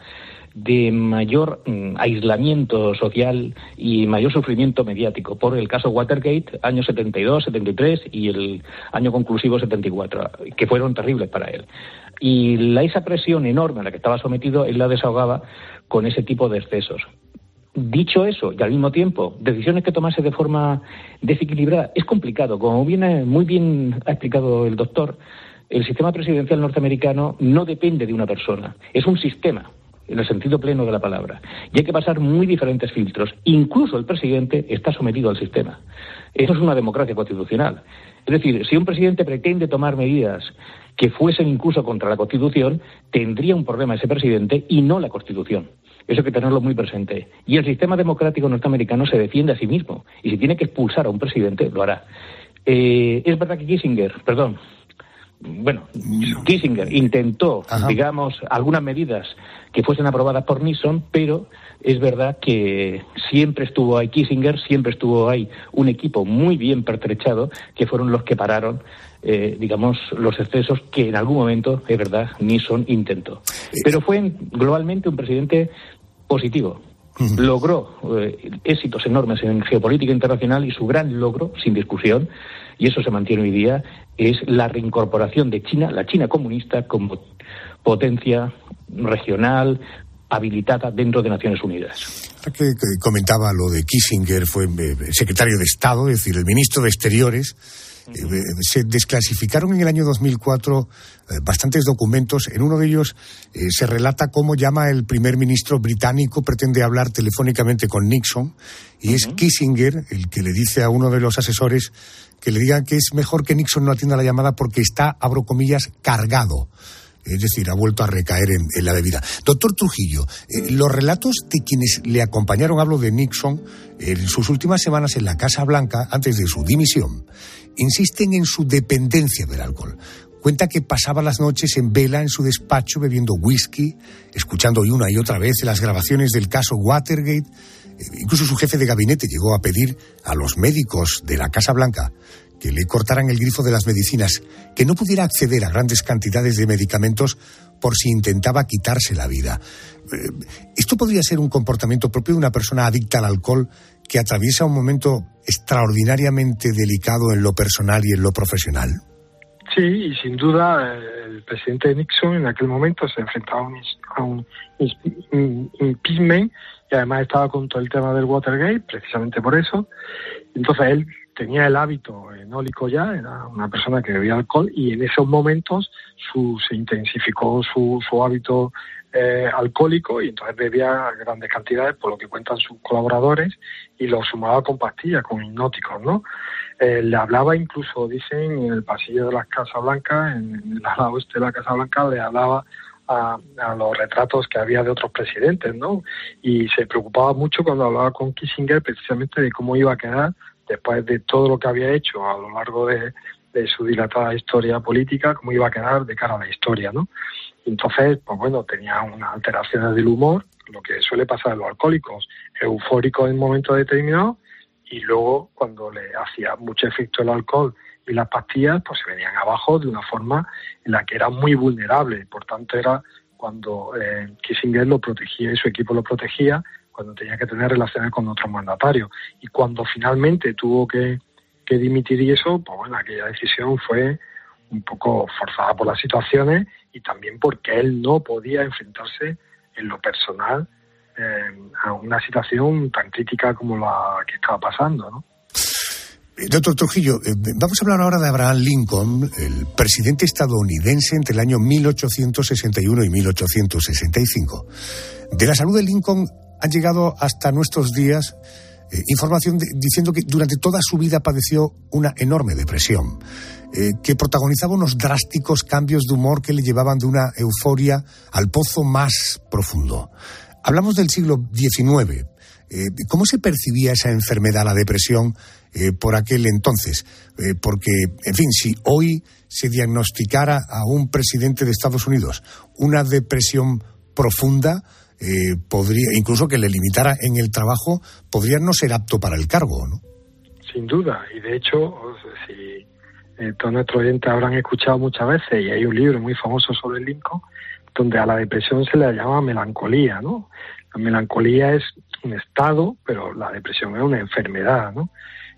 de 0.54 0.92
mayor 0.92 1.64
mm, 1.66 1.96
aislamiento 1.98 2.94
social 2.96 3.56
y 3.76 4.06
mayor 4.08 4.32
sufrimiento 4.32 4.84
mediático 4.84 5.36
por 5.38 5.58
el 5.58 5.68
caso 5.68 5.90
Watergate, 5.90 6.60
año 6.62 6.84
72, 6.84 7.46
73 7.46 8.02
y 8.12 8.30
el 8.30 8.64
año 8.92 9.12
conclusivo 9.12 9.60
74, 9.60 10.32
que 10.56 10.68
fueron 10.68 10.94
terribles 10.94 11.30
para 11.30 11.48
él. 11.48 11.66
Y 12.20 12.58
la, 12.58 12.84
esa 12.84 13.04
presión 13.04 13.46
enorme 13.46 13.82
a 13.82 13.84
la 13.84 13.92
que 13.92 13.98
estaba 13.98 14.20
sometido, 14.20 14.66
él 14.66 14.78
la 14.78 14.88
desahogaba 14.88 15.42
con 15.88 16.06
ese 16.06 16.24
tipo 16.24 16.48
de 16.50 16.60
excesos. 16.60 17.02
Dicho 17.76 18.26
eso, 18.26 18.54
y 18.54 18.62
al 18.62 18.70
mismo 18.70 18.92
tiempo, 18.92 19.36
decisiones 19.40 19.84
que 19.84 19.92
tomase 19.92 20.22
de 20.22 20.32
forma 20.32 20.84
desequilibrada, 21.22 21.92
es 21.96 22.06
complicado. 22.06 22.60
Como 22.60 22.86
viene 22.86 23.26
muy 23.26 23.46
bien 23.46 24.00
ha 24.06 24.12
explicado 24.12 24.68
el 24.68 24.76
doctor, 24.76 25.18
el 25.72 25.84
sistema 25.84 26.12
presidencial 26.12 26.62
norteamericano 26.62 27.36
no 27.40 27.66
depende 27.66 28.06
de 28.06 28.14
una 28.14 28.28
persona, 28.28 28.76
es 28.94 29.08
un 29.08 29.18
sistema. 29.18 29.72
en 30.06 30.20
el 30.20 30.28
sentido 30.28 30.60
pleno 30.60 30.86
de 30.86 30.92
la 30.92 31.00
palabra. 31.00 31.42
Y 31.72 31.80
hay 31.80 31.86
que 31.86 31.94
pasar 31.94 32.20
muy 32.20 32.46
diferentes 32.46 32.92
filtros. 32.92 33.34
Incluso 33.46 33.98
el 33.98 34.04
presidente 34.04 34.66
está 34.68 34.92
sometido 34.92 35.30
al 35.30 35.40
sistema. 35.40 35.80
Eso 36.34 36.54
es 36.54 36.60
una 36.60 36.76
democracia 36.76 37.16
constitucional. 37.16 37.84
Es 38.26 38.34
decir, 38.34 38.66
si 38.66 38.76
un 38.76 38.84
presidente 38.84 39.24
pretende 39.24 39.68
tomar 39.68 39.96
medidas 39.96 40.44
que 40.98 41.10
fuesen 41.10 41.48
incluso 41.48 41.84
contra 41.84 42.10
la 42.10 42.18
Constitución, 42.18 42.82
tendría 43.12 43.56
un 43.56 43.66
problema 43.66 43.96
ese 43.96 44.08
presidente 44.08 44.66
y 44.68 44.82
no 44.82 45.00
la 45.00 45.10
Constitución. 45.10 45.70
Eso 46.08 46.20
hay 46.20 46.26
que 46.26 46.32
tenerlo 46.32 46.62
muy 46.62 46.74
presente. 46.74 47.28
Y 47.46 47.58
el 47.58 47.66
sistema 47.66 47.96
democrático 47.96 48.50
norteamericano 48.50 49.06
se 49.06 49.18
defiende 49.18 49.54
a 49.54 49.58
sí 49.58 49.68
mismo. 49.68 50.06
Y 50.22 50.32
si 50.32 50.38
tiene 50.38 50.58
que 50.58 50.66
expulsar 50.66 51.06
a 51.06 51.10
un 51.10 51.20
presidente, 51.20 51.70
lo 51.70 51.84
hará. 51.84 52.06
Eh, 52.66 53.22
es 53.26 53.38
verdad 53.38 53.58
que 53.58 53.66
Kissinger, 53.66 54.14
perdón, 54.24 54.58
bueno, 55.46 55.84
Kissinger 56.46 56.92
intentó, 56.94 57.64
digamos, 57.88 58.40
algunas 58.50 58.82
medidas 58.82 59.28
que 59.74 59.84
fuesen 59.84 60.06
aprobadas 60.06 60.46
por 60.46 60.64
Nixon, 60.64 61.04
pero 61.12 61.48
es 61.82 62.00
verdad 62.00 62.38
que 62.40 63.02
siempre 63.30 63.66
estuvo 63.66 63.98
ahí 63.98 64.08
Kissinger, 64.08 64.60
siempre 64.62 64.94
estuvo 64.94 65.30
ahí 65.30 65.50
un 65.74 65.90
equipo 65.90 66.24
muy 66.24 66.56
bien 66.56 66.84
pertrechado, 66.84 67.50
que 67.76 67.88
fueron 67.88 68.12
los 68.12 68.24
que 68.24 68.36
pararon, 68.36 68.82
eh, 69.24 69.56
digamos, 69.60 69.98
los 70.18 70.38
excesos 70.40 70.80
que 70.92 71.08
en 71.08 71.16
algún 71.16 71.38
momento, 71.38 71.82
es 71.88 71.98
verdad, 71.98 72.32
Nixon 72.40 72.86
intentó. 72.88 73.42
Pero 73.84 74.02
fue 74.02 74.34
globalmente 74.52 75.10
un 75.10 75.16
presidente 75.16 75.70
positivo. 76.28 76.82
Logró 77.38 78.00
eh, 78.18 78.52
éxitos 78.64 79.06
enormes 79.06 79.42
en 79.44 79.62
geopolítica 79.62 80.12
internacional 80.12 80.66
y 80.66 80.72
su 80.72 80.88
gran 80.88 81.20
logro, 81.20 81.54
sin 81.64 81.74
discusión, 81.74 82.28
y 82.78 82.88
eso 82.88 83.02
se 83.04 83.12
mantiene 83.12 83.44
hoy 83.44 83.52
día, 83.52 83.84
es 84.18 84.38
la 84.48 84.68
reincorporación 84.68 85.50
de 85.50 85.62
China, 85.62 85.92
la 85.92 86.06
China 86.06 86.28
comunista, 86.28 86.88
como 86.88 87.22
potencia 87.84 88.52
regional, 88.90 89.80
habilitada 90.30 90.92
dentro 90.92 91.22
de 91.22 91.30
Naciones 91.30 91.64
Unidas. 91.64 92.32
Que, 92.52 92.72
comentaba 93.00 93.52
lo 93.54 93.72
de 93.72 93.84
Kissinger, 93.84 94.46
fue 94.46 94.66
eh, 94.66 94.96
secretario 95.12 95.58
de 95.58 95.64
Estado, 95.64 96.10
es 96.10 96.18
decir, 96.18 96.36
el 96.36 96.46
ministro 96.46 96.82
de 96.82 96.90
Exteriores. 96.90 97.56
Eh, 98.08 98.42
se 98.62 98.84
desclasificaron 98.84 99.74
en 99.74 99.82
el 99.82 99.88
año 99.88 100.04
2004 100.04 100.90
eh, 101.30 101.34
bastantes 101.42 101.84
documentos. 101.86 102.50
En 102.52 102.62
uno 102.62 102.78
de 102.78 102.88
ellos 102.88 103.16
se 103.70 103.86
relata 103.86 104.30
cómo 104.30 104.56
llama 104.56 104.90
el 104.90 105.06
primer 105.06 105.38
ministro 105.38 105.80
británico, 105.80 106.42
pretende 106.42 106.84
hablar 106.84 107.12
telefónicamente 107.12 107.88
con 107.88 108.08
Nixon, 108.08 108.54
y 109.00 109.14
es 109.14 109.28
Kissinger 109.28 110.06
el 110.10 110.30
que 110.30 110.42
le 110.42 110.52
dice 110.52 110.84
a 110.84 110.90
uno 110.90 111.10
de 111.10 111.20
los 111.20 111.38
asesores 111.38 111.92
que 112.42 112.52
le 112.52 112.60
diga 112.60 112.84
que 112.84 112.98
es 112.98 113.14
mejor 113.14 113.46
que 113.46 113.56
Nixon 113.56 113.86
no 113.86 113.92
atienda 113.92 114.18
la 114.18 114.24
llamada 114.24 114.54
porque 114.54 114.82
está, 114.82 115.16
abro 115.20 115.44
comillas, 115.44 115.92
cargado 116.02 116.68
es 117.26 117.40
decir, 117.40 117.70
ha 117.70 117.74
vuelto 117.74 118.04
a 118.04 118.08
recaer 118.08 118.50
en, 118.52 118.86
la 118.86 118.94
bebida. 118.94 119.24
Doctor 119.46 119.74
Trujillo, 119.74 120.28
eh, 120.50 120.72
los 120.72 120.92
relatos 120.92 121.36
de 121.50 121.64
quienes 121.64 122.02
le 122.04 122.22
acompañaron, 122.22 122.80
hablo 122.80 122.98
de 122.98 123.12
Nixon, 123.12 123.62
en 124.00 124.28
sus 124.28 124.50
últimas 124.50 124.82
semanas 124.82 125.16
en 125.16 125.26
la 125.26 125.38
Casa 125.38 125.64
Blanca, 125.64 126.08
antes 126.12 126.38
de 126.38 126.48
su 126.48 126.64
dimisión, 126.64 127.26
insisten 127.78 128.34
en 128.34 128.46
su 128.46 128.66
dependencia 128.66 129.46
del 129.46 129.62
alcohol. 129.62 129.98
Cuenta 130.42 130.68
que 130.68 130.82
pasaba 130.82 131.22
las 131.22 131.40
noches 131.40 131.78
en 131.78 131.94
vela 131.94 132.22
en 132.22 132.28
su 132.28 132.44
despacho 132.44 133.00
bebiendo 133.00 133.34
whisky, 133.40 133.96
escuchando 134.34 134.82
una 134.82 135.10
y 135.10 135.18
otra 135.18 135.40
vez 135.40 135.64
las 135.64 135.80
grabaciones 135.80 136.32
del 136.32 136.50
caso 136.50 136.76
Watergate. 136.76 137.50
Eh, 137.98 138.04
incluso 138.20 138.46
su 138.46 138.56
jefe 138.58 138.78
de 138.78 138.86
gabinete 138.86 139.28
llegó 139.28 139.56
a 139.56 139.62
pedir 139.62 139.98
a 140.26 140.36
los 140.36 140.58
médicos 140.58 141.24
de 141.26 141.38
la 141.38 141.50
Casa 141.50 141.72
Blanca 141.72 142.12
que 142.60 142.72
le 142.72 142.86
cortaran 142.86 143.30
el 143.30 143.40
grifo 143.40 143.62
de 143.62 143.72
las 143.72 143.86
medicinas, 143.86 144.42
que 144.74 144.86
no 144.86 144.96
pudiera 144.96 145.26
acceder 145.26 145.66
a 145.66 145.70
grandes 145.70 146.02
cantidades 146.02 146.56
de 146.56 146.66
medicamentos 146.66 147.38
por 147.82 147.98
si 147.98 148.10
intentaba 148.10 148.66
quitarse 148.66 149.14
la 149.16 149.28
vida. 149.28 149.60
Eh, 150.06 150.46
¿Esto 150.78 150.96
podría 150.96 151.22
ser 151.24 151.40
un 151.40 151.50
comportamiento 151.50 152.10
propio 152.10 152.36
de 152.36 152.38
una 152.38 152.52
persona 152.52 152.86
adicta 152.86 153.20
al 153.20 153.26
alcohol 153.26 153.68
que 154.08 154.20
atraviesa 154.20 154.66
un 154.66 154.74
momento 154.74 155.20
extraordinariamente 155.46 156.72
delicado 156.72 157.34
en 157.34 157.44
lo 157.44 157.54
personal 157.54 158.02
y 158.04 158.14
en 158.14 158.24
lo 158.24 158.32
profesional? 158.32 158.90
Sí, 159.76 159.82
y 159.82 160.16
sin 160.16 160.38
duda 160.38 160.96
eh, 160.96 161.26
el 161.26 161.44
presidente 161.44 161.96
Nixon 161.96 162.36
en 162.36 162.48
aquel 162.48 162.68
momento 162.68 163.08
se 163.08 163.22
enfrentaba 163.22 163.68
a 164.16 164.24
un, 164.24 164.46
impeachment 165.80 166.52
y 166.92 166.96
además 166.96 167.24
estaba 167.24 167.50
con 167.50 167.68
todo 167.68 167.82
el 167.82 167.90
tema 167.90 168.14
del 168.14 168.26
Watergate, 168.26 168.82
precisamente 168.82 169.42
por 169.42 169.58
eso. 169.58 169.88
Entonces 170.54 170.86
él 170.88 171.08
tenía 171.36 171.66
el 171.66 171.76
hábito 171.76 172.32
enólico 172.34 172.88
ya, 172.88 173.16
era 173.16 173.48
una 173.48 173.68
persona 173.68 174.04
que 174.04 174.14
bebía 174.14 174.36
alcohol 174.36 174.70
y 174.76 174.94
en 174.94 175.04
esos 175.04 175.28
momentos 175.28 175.90
su, 176.32 176.60
se 176.68 176.76
intensificó 176.76 177.64
su, 177.64 178.00
su 178.08 178.24
hábito 178.24 178.72
eh, 179.14 179.50
alcohólico 179.54 180.22
y 180.22 180.30
entonces 180.30 180.56
bebía 180.56 181.12
grandes 181.20 181.50
cantidades, 181.50 181.96
por 181.96 182.12
lo 182.12 182.18
que 182.18 182.28
cuentan 182.28 182.58
sus 182.58 182.78
colaboradores, 182.82 183.54
y 183.98 184.08
lo 184.08 184.24
sumaba 184.24 184.64
con 184.64 184.78
pastillas, 184.78 185.24
con 185.24 185.44
hipnóticos, 185.44 186.02
¿no? 186.02 186.24
Eh, 186.80 187.02
le 187.04 187.16
hablaba 187.16 187.56
incluso, 187.56 188.08
dicen, 188.08 188.52
en 188.52 188.74
el 188.74 188.84
pasillo 188.84 189.28
de 189.28 189.34
la 189.34 189.46
Casa 189.46 189.80
Blanca, 189.80 190.34
en, 190.34 190.56
el 190.78 190.82
lado 190.82 191.12
oeste 191.12 191.40
de 191.40 191.46
la 191.46 191.52
Casa 191.52 191.74
Blanca, 191.74 192.10
le 192.10 192.20
hablaba 192.20 192.66
a, 193.08 193.38
a, 193.58 193.76
los 193.76 193.98
retratos 193.98 194.48
que 194.48 194.60
había 194.60 194.84
de 194.84 194.90
otros 194.90 195.12
presidentes, 195.12 195.76
¿no? 195.76 196.04
Y 196.42 196.68
se 196.70 196.88
preocupaba 196.88 197.34
mucho 197.34 197.64
cuando 197.64 197.86
hablaba 197.86 198.12
con 198.12 198.34
Kissinger 198.34 198.82
precisamente 198.82 199.42
de 199.42 199.52
cómo 199.52 199.76
iba 199.76 199.94
a 199.94 199.98
quedar 199.98 200.34
después 200.68 201.06
de 201.06 201.20
todo 201.20 201.50
lo 201.50 201.60
que 201.60 201.68
había 201.68 201.92
hecho 201.92 202.28
a 202.28 202.38
lo 202.38 202.50
largo 202.52 202.88
de, 202.88 203.14
su 203.68 203.86
dilatada 203.86 204.34
historia 204.34 204.80
política, 204.80 205.36
cómo 205.36 205.52
iba 205.52 205.68
a 205.68 205.72
quedar 205.72 206.06
de 206.06 206.16
cara 206.16 206.36
a 206.36 206.40
la 206.40 206.50
historia, 206.50 206.92
¿no? 206.92 207.08
Entonces, 207.66 208.20
pues 208.26 208.40
bueno, 208.40 208.64
tenía 208.64 209.02
unas 209.02 209.34
alteraciones 209.34 209.96
del 209.96 210.08
humor, 210.08 210.46
lo 210.68 210.82
que 210.82 211.02
suele 211.02 211.26
pasar 211.26 211.54
a 211.54 211.56
los 211.56 211.68
alcohólicos, 211.68 212.28
eufóricos 212.62 213.30
en 213.30 213.38
momentos 213.38 213.78
determinados, 213.78 214.38
y 214.86 215.00
luego 215.02 215.50
cuando 215.54 215.92
le 215.92 216.12
hacía 216.16 216.56
mucho 216.58 216.88
efecto 216.88 217.24
el 217.24 217.30
alcohol 217.30 217.74
y 218.06 218.14
las 218.14 218.28
pastillas, 218.28 218.82
pues 218.86 219.00
se 219.00 219.10
venían 219.10 219.36
abajo 219.38 219.80
de 219.80 219.88
una 219.88 220.02
forma 220.02 220.48
en 220.84 220.92
la 220.92 221.06
que 221.06 221.16
era 221.16 221.30
muy 221.30 221.56
vulnerable. 221.56 222.26
Por 222.26 222.46
tanto, 222.46 222.78
era 222.78 223.02
cuando 223.38 223.94
eh, 224.00 224.30
Kissinger 224.42 224.86
lo 224.86 225.00
protegía 225.00 225.52
y 225.52 225.56
su 225.56 225.68
equipo 225.68 225.94
lo 225.94 226.04
protegía, 226.04 226.64
cuando 226.92 227.14
tenía 227.14 227.38
que 227.38 227.48
tener 227.48 227.72
relaciones 227.72 228.12
con 228.12 228.28
otros 228.28 228.50
mandatarios. 228.50 229.10
Y 229.42 229.48
cuando 229.48 229.84
finalmente 229.84 230.54
tuvo 230.54 230.88
que, 230.88 231.20
dimitir 231.70 232.22
y 232.22 232.30
eso, 232.30 232.60
pues 232.60 232.78
bueno, 232.78 232.96
aquella 232.96 233.26
decisión 233.26 233.80
fue 233.80 234.20
un 234.74 234.82
poco 234.82 235.28
forzada 235.40 235.74
por 235.76 235.88
las 235.88 236.00
situaciones 236.00 236.68
y 236.92 237.02
también 237.02 237.40
porque 237.40 237.80
él 237.80 238.02
no 238.02 238.20
podía 238.20 238.64
enfrentarse 238.64 239.38
en 239.76 239.88
lo 239.88 240.00
personal 240.00 240.68
eh, 241.18 241.70
a 241.84 241.94
una 241.94 242.20
situación 242.20 242.90
tan 242.92 243.10
crítica 243.12 243.54
como 243.54 243.78
la 243.78 244.18
que 244.28 244.36
estaba 244.36 244.60
pasando, 244.60 245.12
¿no? 245.12 245.24
Eh, 246.36 246.48
doctor 246.50 246.74
Trujillo, 246.74 247.18
eh, 247.18 247.34
vamos 247.56 247.78
a 247.80 247.86
hablar 247.86 248.02
ahora 248.02 248.18
de 248.18 248.28
Abraham 248.28 248.58
Lincoln, 248.58 249.30
el 249.38 249.68
presidente 249.78 250.26
estadounidense 250.26 251.16
entre 251.16 251.36
el 251.36 251.40
año 251.40 251.60
1861 251.60 253.04
y 253.06 253.10
1865. 253.10 254.66
De 255.38 255.46
la 255.46 255.54
salud 255.54 255.76
de 255.76 255.84
Lincoln 255.84 256.26
han 256.60 256.72
llegado 256.72 257.14
hasta 257.20 257.52
nuestros 257.52 257.92
días 257.92 258.36
información 259.08 259.58
diciendo 259.58 260.14
que 260.14 260.22
durante 260.26 260.58
toda 260.58 260.80
su 260.82 260.98
vida 260.98 261.20
padeció 261.20 261.74
una 261.90 262.14
enorme 262.16 262.54
depresión, 262.54 263.20
eh, 263.74 263.92
que 264.02 264.16
protagonizaba 264.16 264.76
unos 264.76 264.98
drásticos 264.98 265.64
cambios 265.64 266.04
de 266.04 266.14
humor 266.14 266.42
que 266.42 266.54
le 266.54 266.62
llevaban 266.62 266.98
de 266.98 267.08
una 267.08 267.32
euforia 267.36 268.04
al 268.32 268.50
pozo 268.50 268.84
más 268.84 269.42
profundo. 269.50 270.12
Hablamos 270.64 270.96
del 270.96 271.10
siglo 271.10 271.38
XIX. 271.54 272.26
Eh, 272.70 272.86
¿Cómo 273.10 273.26
se 273.26 273.40
percibía 273.40 273.94
esa 273.94 274.12
enfermedad, 274.12 274.66
la 274.66 274.74
depresión, 274.74 275.36
por 276.00 276.16
aquel 276.16 276.46
entonces? 276.46 277.04
porque, 277.60 277.90
en 278.26 278.36
fin, 278.36 278.52
si 278.52 278.76
hoy 278.84 279.24
se 279.48 279.70
diagnosticara 279.70 280.60
a 280.70 280.86
un 280.86 281.10
presidente 281.10 281.66
de 281.66 281.72
Estados 281.72 282.06
Unidos 282.06 282.44
una 282.78 283.04
depresión 283.04 283.84
profunda, 284.14 284.84
eh, 285.20 285.56
podría, 285.70 286.12
incluso 286.18 286.48
que 286.48 286.58
le 286.58 286.68
limitara 286.68 287.16
en 287.22 287.38
el 287.38 287.50
trabajo, 287.50 288.02
podría 288.32 288.60
no 288.60 288.74
ser 288.74 288.94
apto 288.94 289.20
para 289.20 289.36
el 289.36 289.48
cargo, 289.48 289.88
¿no? 289.88 290.02
Sin 290.74 290.88
duda, 290.88 291.22
y 291.36 291.40
de 291.40 291.56
hecho, 291.56 291.94
si 292.48 292.86
eh, 293.38 293.54
todos 293.58 293.74
nuestros 293.74 294.02
oyentes 294.02 294.32
habrán 294.32 294.54
escuchado 294.54 294.98
muchas 294.98 295.28
veces, 295.28 295.66
y 295.66 295.72
hay 295.72 295.86
un 295.86 295.96
libro 295.96 296.20
muy 296.20 296.36
famoso 296.36 296.74
sobre 296.74 297.00
el 297.00 297.06
Lincoln, 297.06 297.42
donde 297.96 298.18
a 298.20 298.26
la 298.26 298.38
depresión 298.38 298.86
se 298.86 298.98
le 298.98 299.14
llama 299.14 299.42
melancolía, 299.42 300.22
¿no? 300.22 300.50
La 300.94 301.02
melancolía 301.02 301.74
es 301.74 301.84
un 302.24 302.34
estado, 302.34 302.96
pero 303.06 303.34
la 303.34 303.52
depresión 303.52 303.96
es 303.96 304.02
una 304.02 304.20
enfermedad, 304.20 304.94
¿no? 304.94 305.10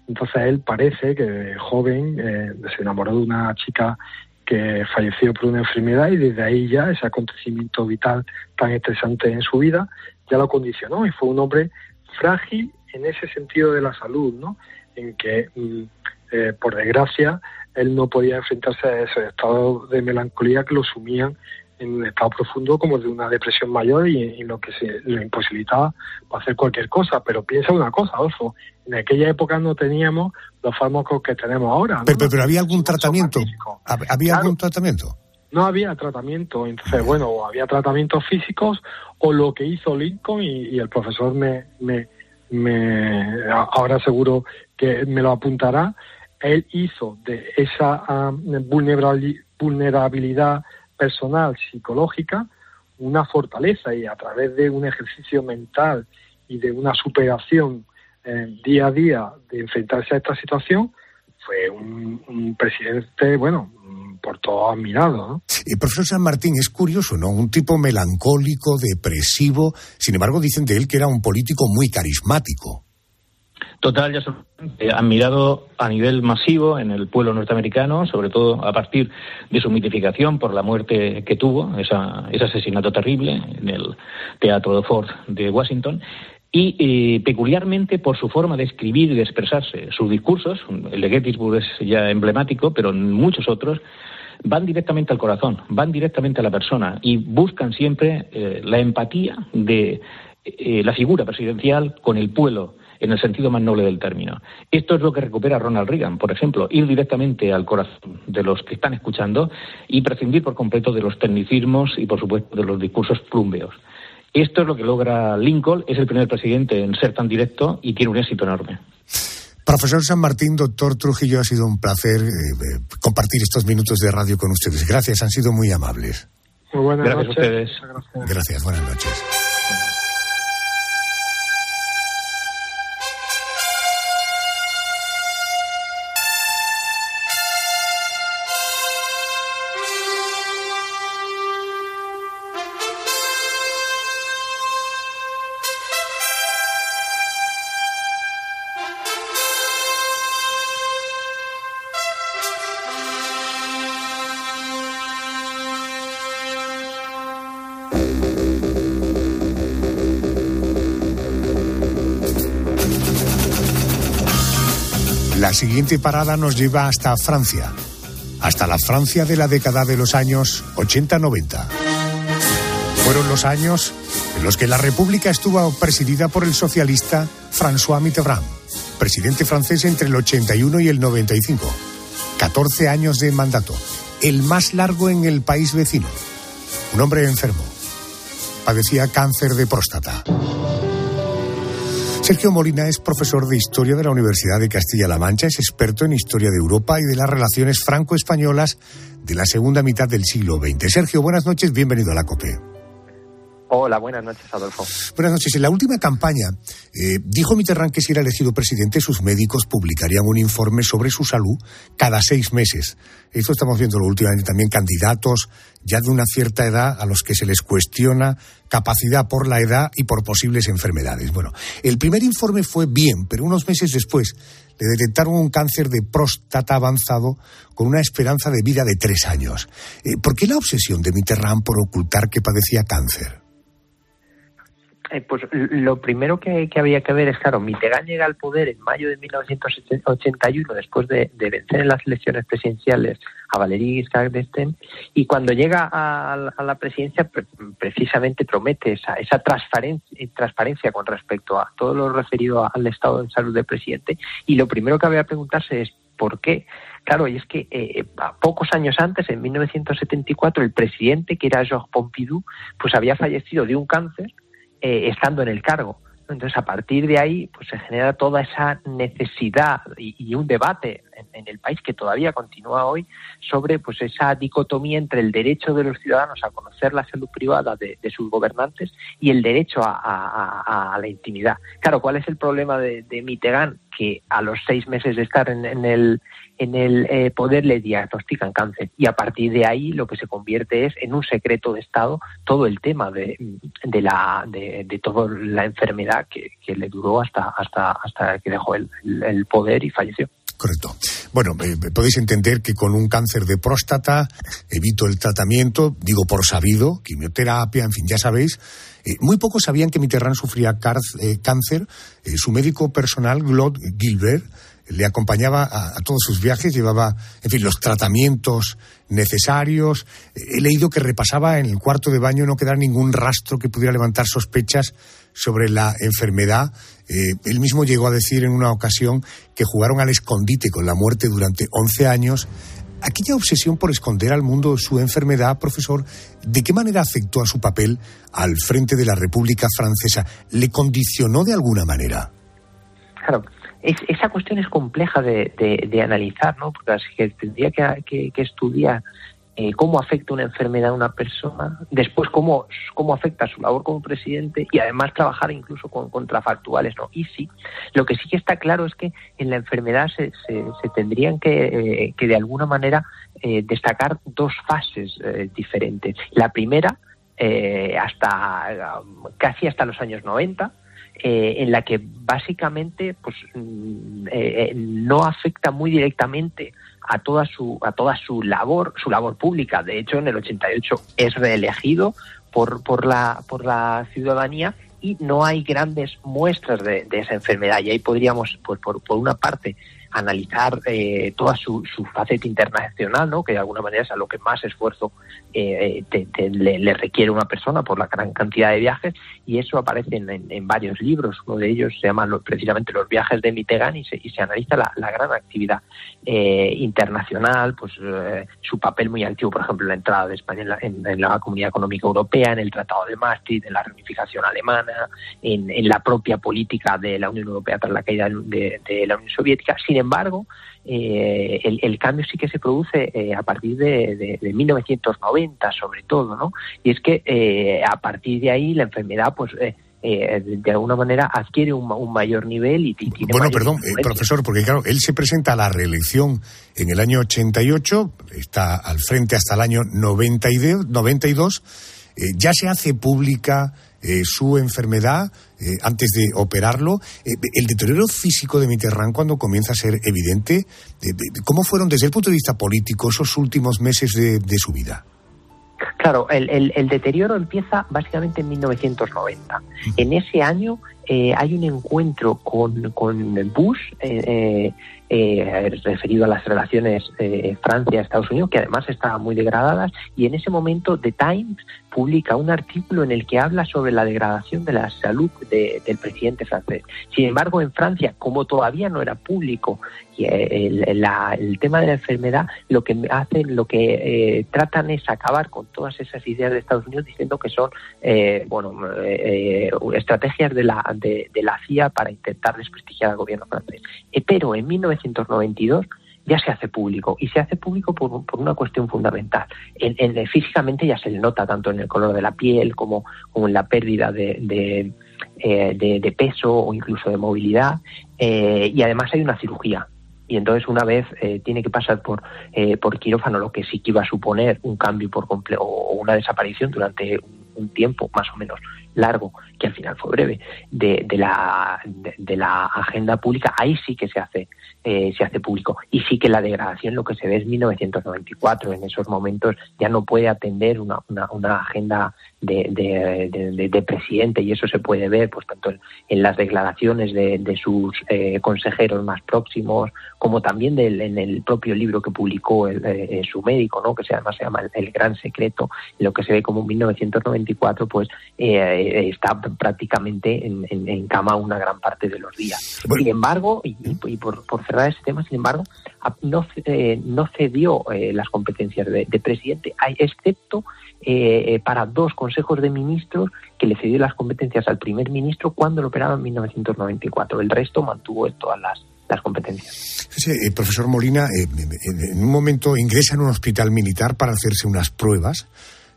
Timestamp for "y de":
56.48-56.71, 89.12-89.21, 196.99-197.15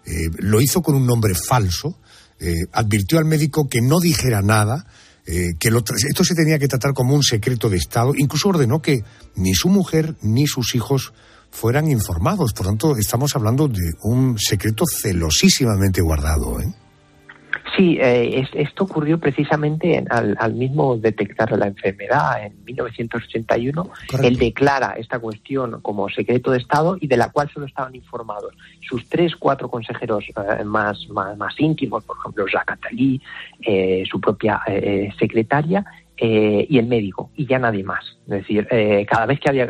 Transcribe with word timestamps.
Eh, 0.04 0.28
lo 0.38 0.60
hizo 0.60 0.82
con 0.82 0.94
un 0.94 1.06
nombre 1.06 1.34
falso. 1.34 1.98
Eh, 2.40 2.66
advirtió 2.72 3.18
al 3.18 3.24
médico 3.24 3.68
que 3.68 3.80
no 3.80 4.00
dijera 4.00 4.42
nada. 4.42 4.86
Eh, 5.26 5.56
que 5.58 5.70
lo 5.70 5.80
esto 5.80 6.24
se 6.24 6.34
tenía 6.34 6.58
que 6.58 6.68
tratar 6.68 6.94
como 6.94 7.14
un 7.14 7.22
secreto 7.22 7.68
de 7.68 7.76
Estado. 7.76 8.14
Incluso 8.16 8.48
ordenó 8.48 8.80
que 8.80 9.02
ni 9.36 9.54
su 9.54 9.68
mujer 9.68 10.16
ni 10.22 10.46
sus 10.46 10.74
hijos 10.74 11.12
fueran 11.50 11.90
informados. 11.90 12.52
Por 12.52 12.66
tanto, 12.66 12.96
estamos 12.96 13.36
hablando 13.36 13.68
de 13.68 13.92
un 14.04 14.38
secreto 14.38 14.84
celosísimamente 14.86 16.00
guardado. 16.00 16.60
¿eh? 16.60 16.72
Sí, 17.78 17.96
eh, 18.00 18.40
es, 18.40 18.48
esto 18.54 18.82
ocurrió 18.82 19.20
precisamente 19.20 19.94
en, 19.96 20.10
al, 20.10 20.36
al, 20.40 20.54
mismo 20.54 20.96
detectar 20.96 21.56
la 21.56 21.68
enfermedad 21.68 22.44
en 22.44 22.64
1981. 22.64 23.84
Correcto. 23.84 24.26
Él 24.26 24.36
declara 24.36 24.94
esta 24.98 25.20
cuestión 25.20 25.80
como 25.80 26.08
secreto 26.08 26.50
de 26.50 26.58
Estado 26.58 26.96
y 27.00 27.06
de 27.06 27.16
la 27.16 27.30
cual 27.30 27.48
solo 27.54 27.66
estaban 27.66 27.94
informados 27.94 28.52
sus 28.80 29.08
tres, 29.08 29.36
cuatro 29.36 29.70
consejeros 29.70 30.24
eh, 30.28 30.64
más, 30.64 31.08
más, 31.10 31.38
más, 31.38 31.54
íntimos, 31.60 32.02
por 32.02 32.16
ejemplo, 32.18 32.46
Jacques 32.52 32.78
Attali, 32.78 33.22
eh, 33.60 34.02
su 34.10 34.20
propia 34.20 34.60
eh, 34.66 35.10
secretaria, 35.16 35.84
eh, 36.20 36.66
y 36.68 36.78
el 36.78 36.86
médico, 36.88 37.30
y 37.36 37.46
ya 37.46 37.60
nadie 37.60 37.84
más. 37.84 38.04
Es 38.22 38.40
decir, 38.40 38.66
eh, 38.72 39.06
cada 39.08 39.24
vez 39.24 39.38
que 39.38 39.50
había 39.50 39.68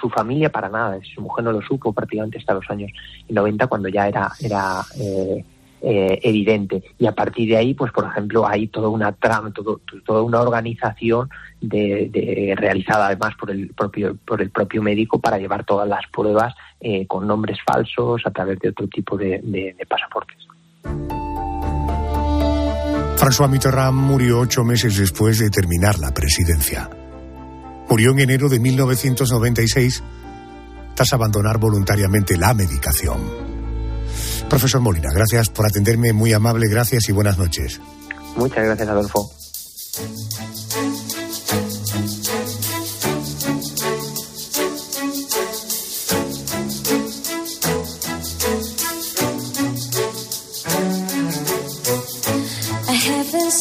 su 0.00 0.10
familia, 0.10 0.50
para 0.50 0.68
nada, 0.68 0.98
su 1.14 1.20
mujer 1.20 1.44
no 1.44 1.52
lo 1.52 1.62
supo 1.62 1.92
prácticamente 1.92 2.38
hasta 2.38 2.54
los 2.54 2.68
años 2.68 2.90
90, 3.28 3.68
cuando 3.68 3.88
ya 3.88 4.08
era, 4.08 4.32
era 4.40 4.80
eh, 4.98 5.44
evidente. 5.86 6.82
Y 6.98 7.06
a 7.06 7.12
partir 7.12 7.48
de 7.48 7.56
ahí, 7.56 7.74
pues 7.74 7.92
por 7.92 8.06
ejemplo, 8.06 8.46
hay 8.46 8.68
toda 8.68 8.88
una 8.88 9.12
trama, 9.12 9.52
toda 9.52 10.22
una 10.22 10.40
organización 10.40 11.28
de, 11.60 12.54
realizada 12.56 13.06
además 13.06 13.34
por 13.38 13.50
el 13.50 13.68
propio 13.68 14.16
por 14.26 14.40
el 14.40 14.50
propio 14.50 14.82
médico 14.82 15.20
para 15.20 15.38
llevar 15.38 15.64
todas 15.64 15.88
las 15.88 16.06
pruebas 16.12 16.54
con 17.08 17.26
nombres 17.26 17.58
falsos 17.66 18.22
a 18.24 18.30
través 18.30 18.58
de 18.60 18.70
otro 18.70 18.86
tipo 18.88 19.16
de 19.16 19.76
pasaportes. 19.88 20.38
François 23.24 23.48
Mitterrand 23.48 23.96
murió 23.96 24.40
ocho 24.40 24.64
meses 24.64 24.98
después 24.98 25.38
de 25.38 25.48
terminar 25.48 25.98
la 25.98 26.12
presidencia. 26.12 26.90
Murió 27.88 28.10
en 28.10 28.18
enero 28.18 28.50
de 28.50 28.60
1996 28.60 30.02
tras 30.94 31.12
abandonar 31.14 31.58
voluntariamente 31.58 32.36
la 32.36 32.52
medicación. 32.52 33.53
Profesor 34.48 34.80
Molina, 34.80 35.10
gracias 35.12 35.48
por 35.48 35.66
atenderme, 35.66 36.12
muy 36.12 36.32
amable, 36.32 36.68
gracias 36.68 37.08
y 37.08 37.12
buenas 37.12 37.38
noches. 37.38 37.80
Muchas 38.36 38.64
gracias, 38.64 38.88
Adolfo. 38.88 39.30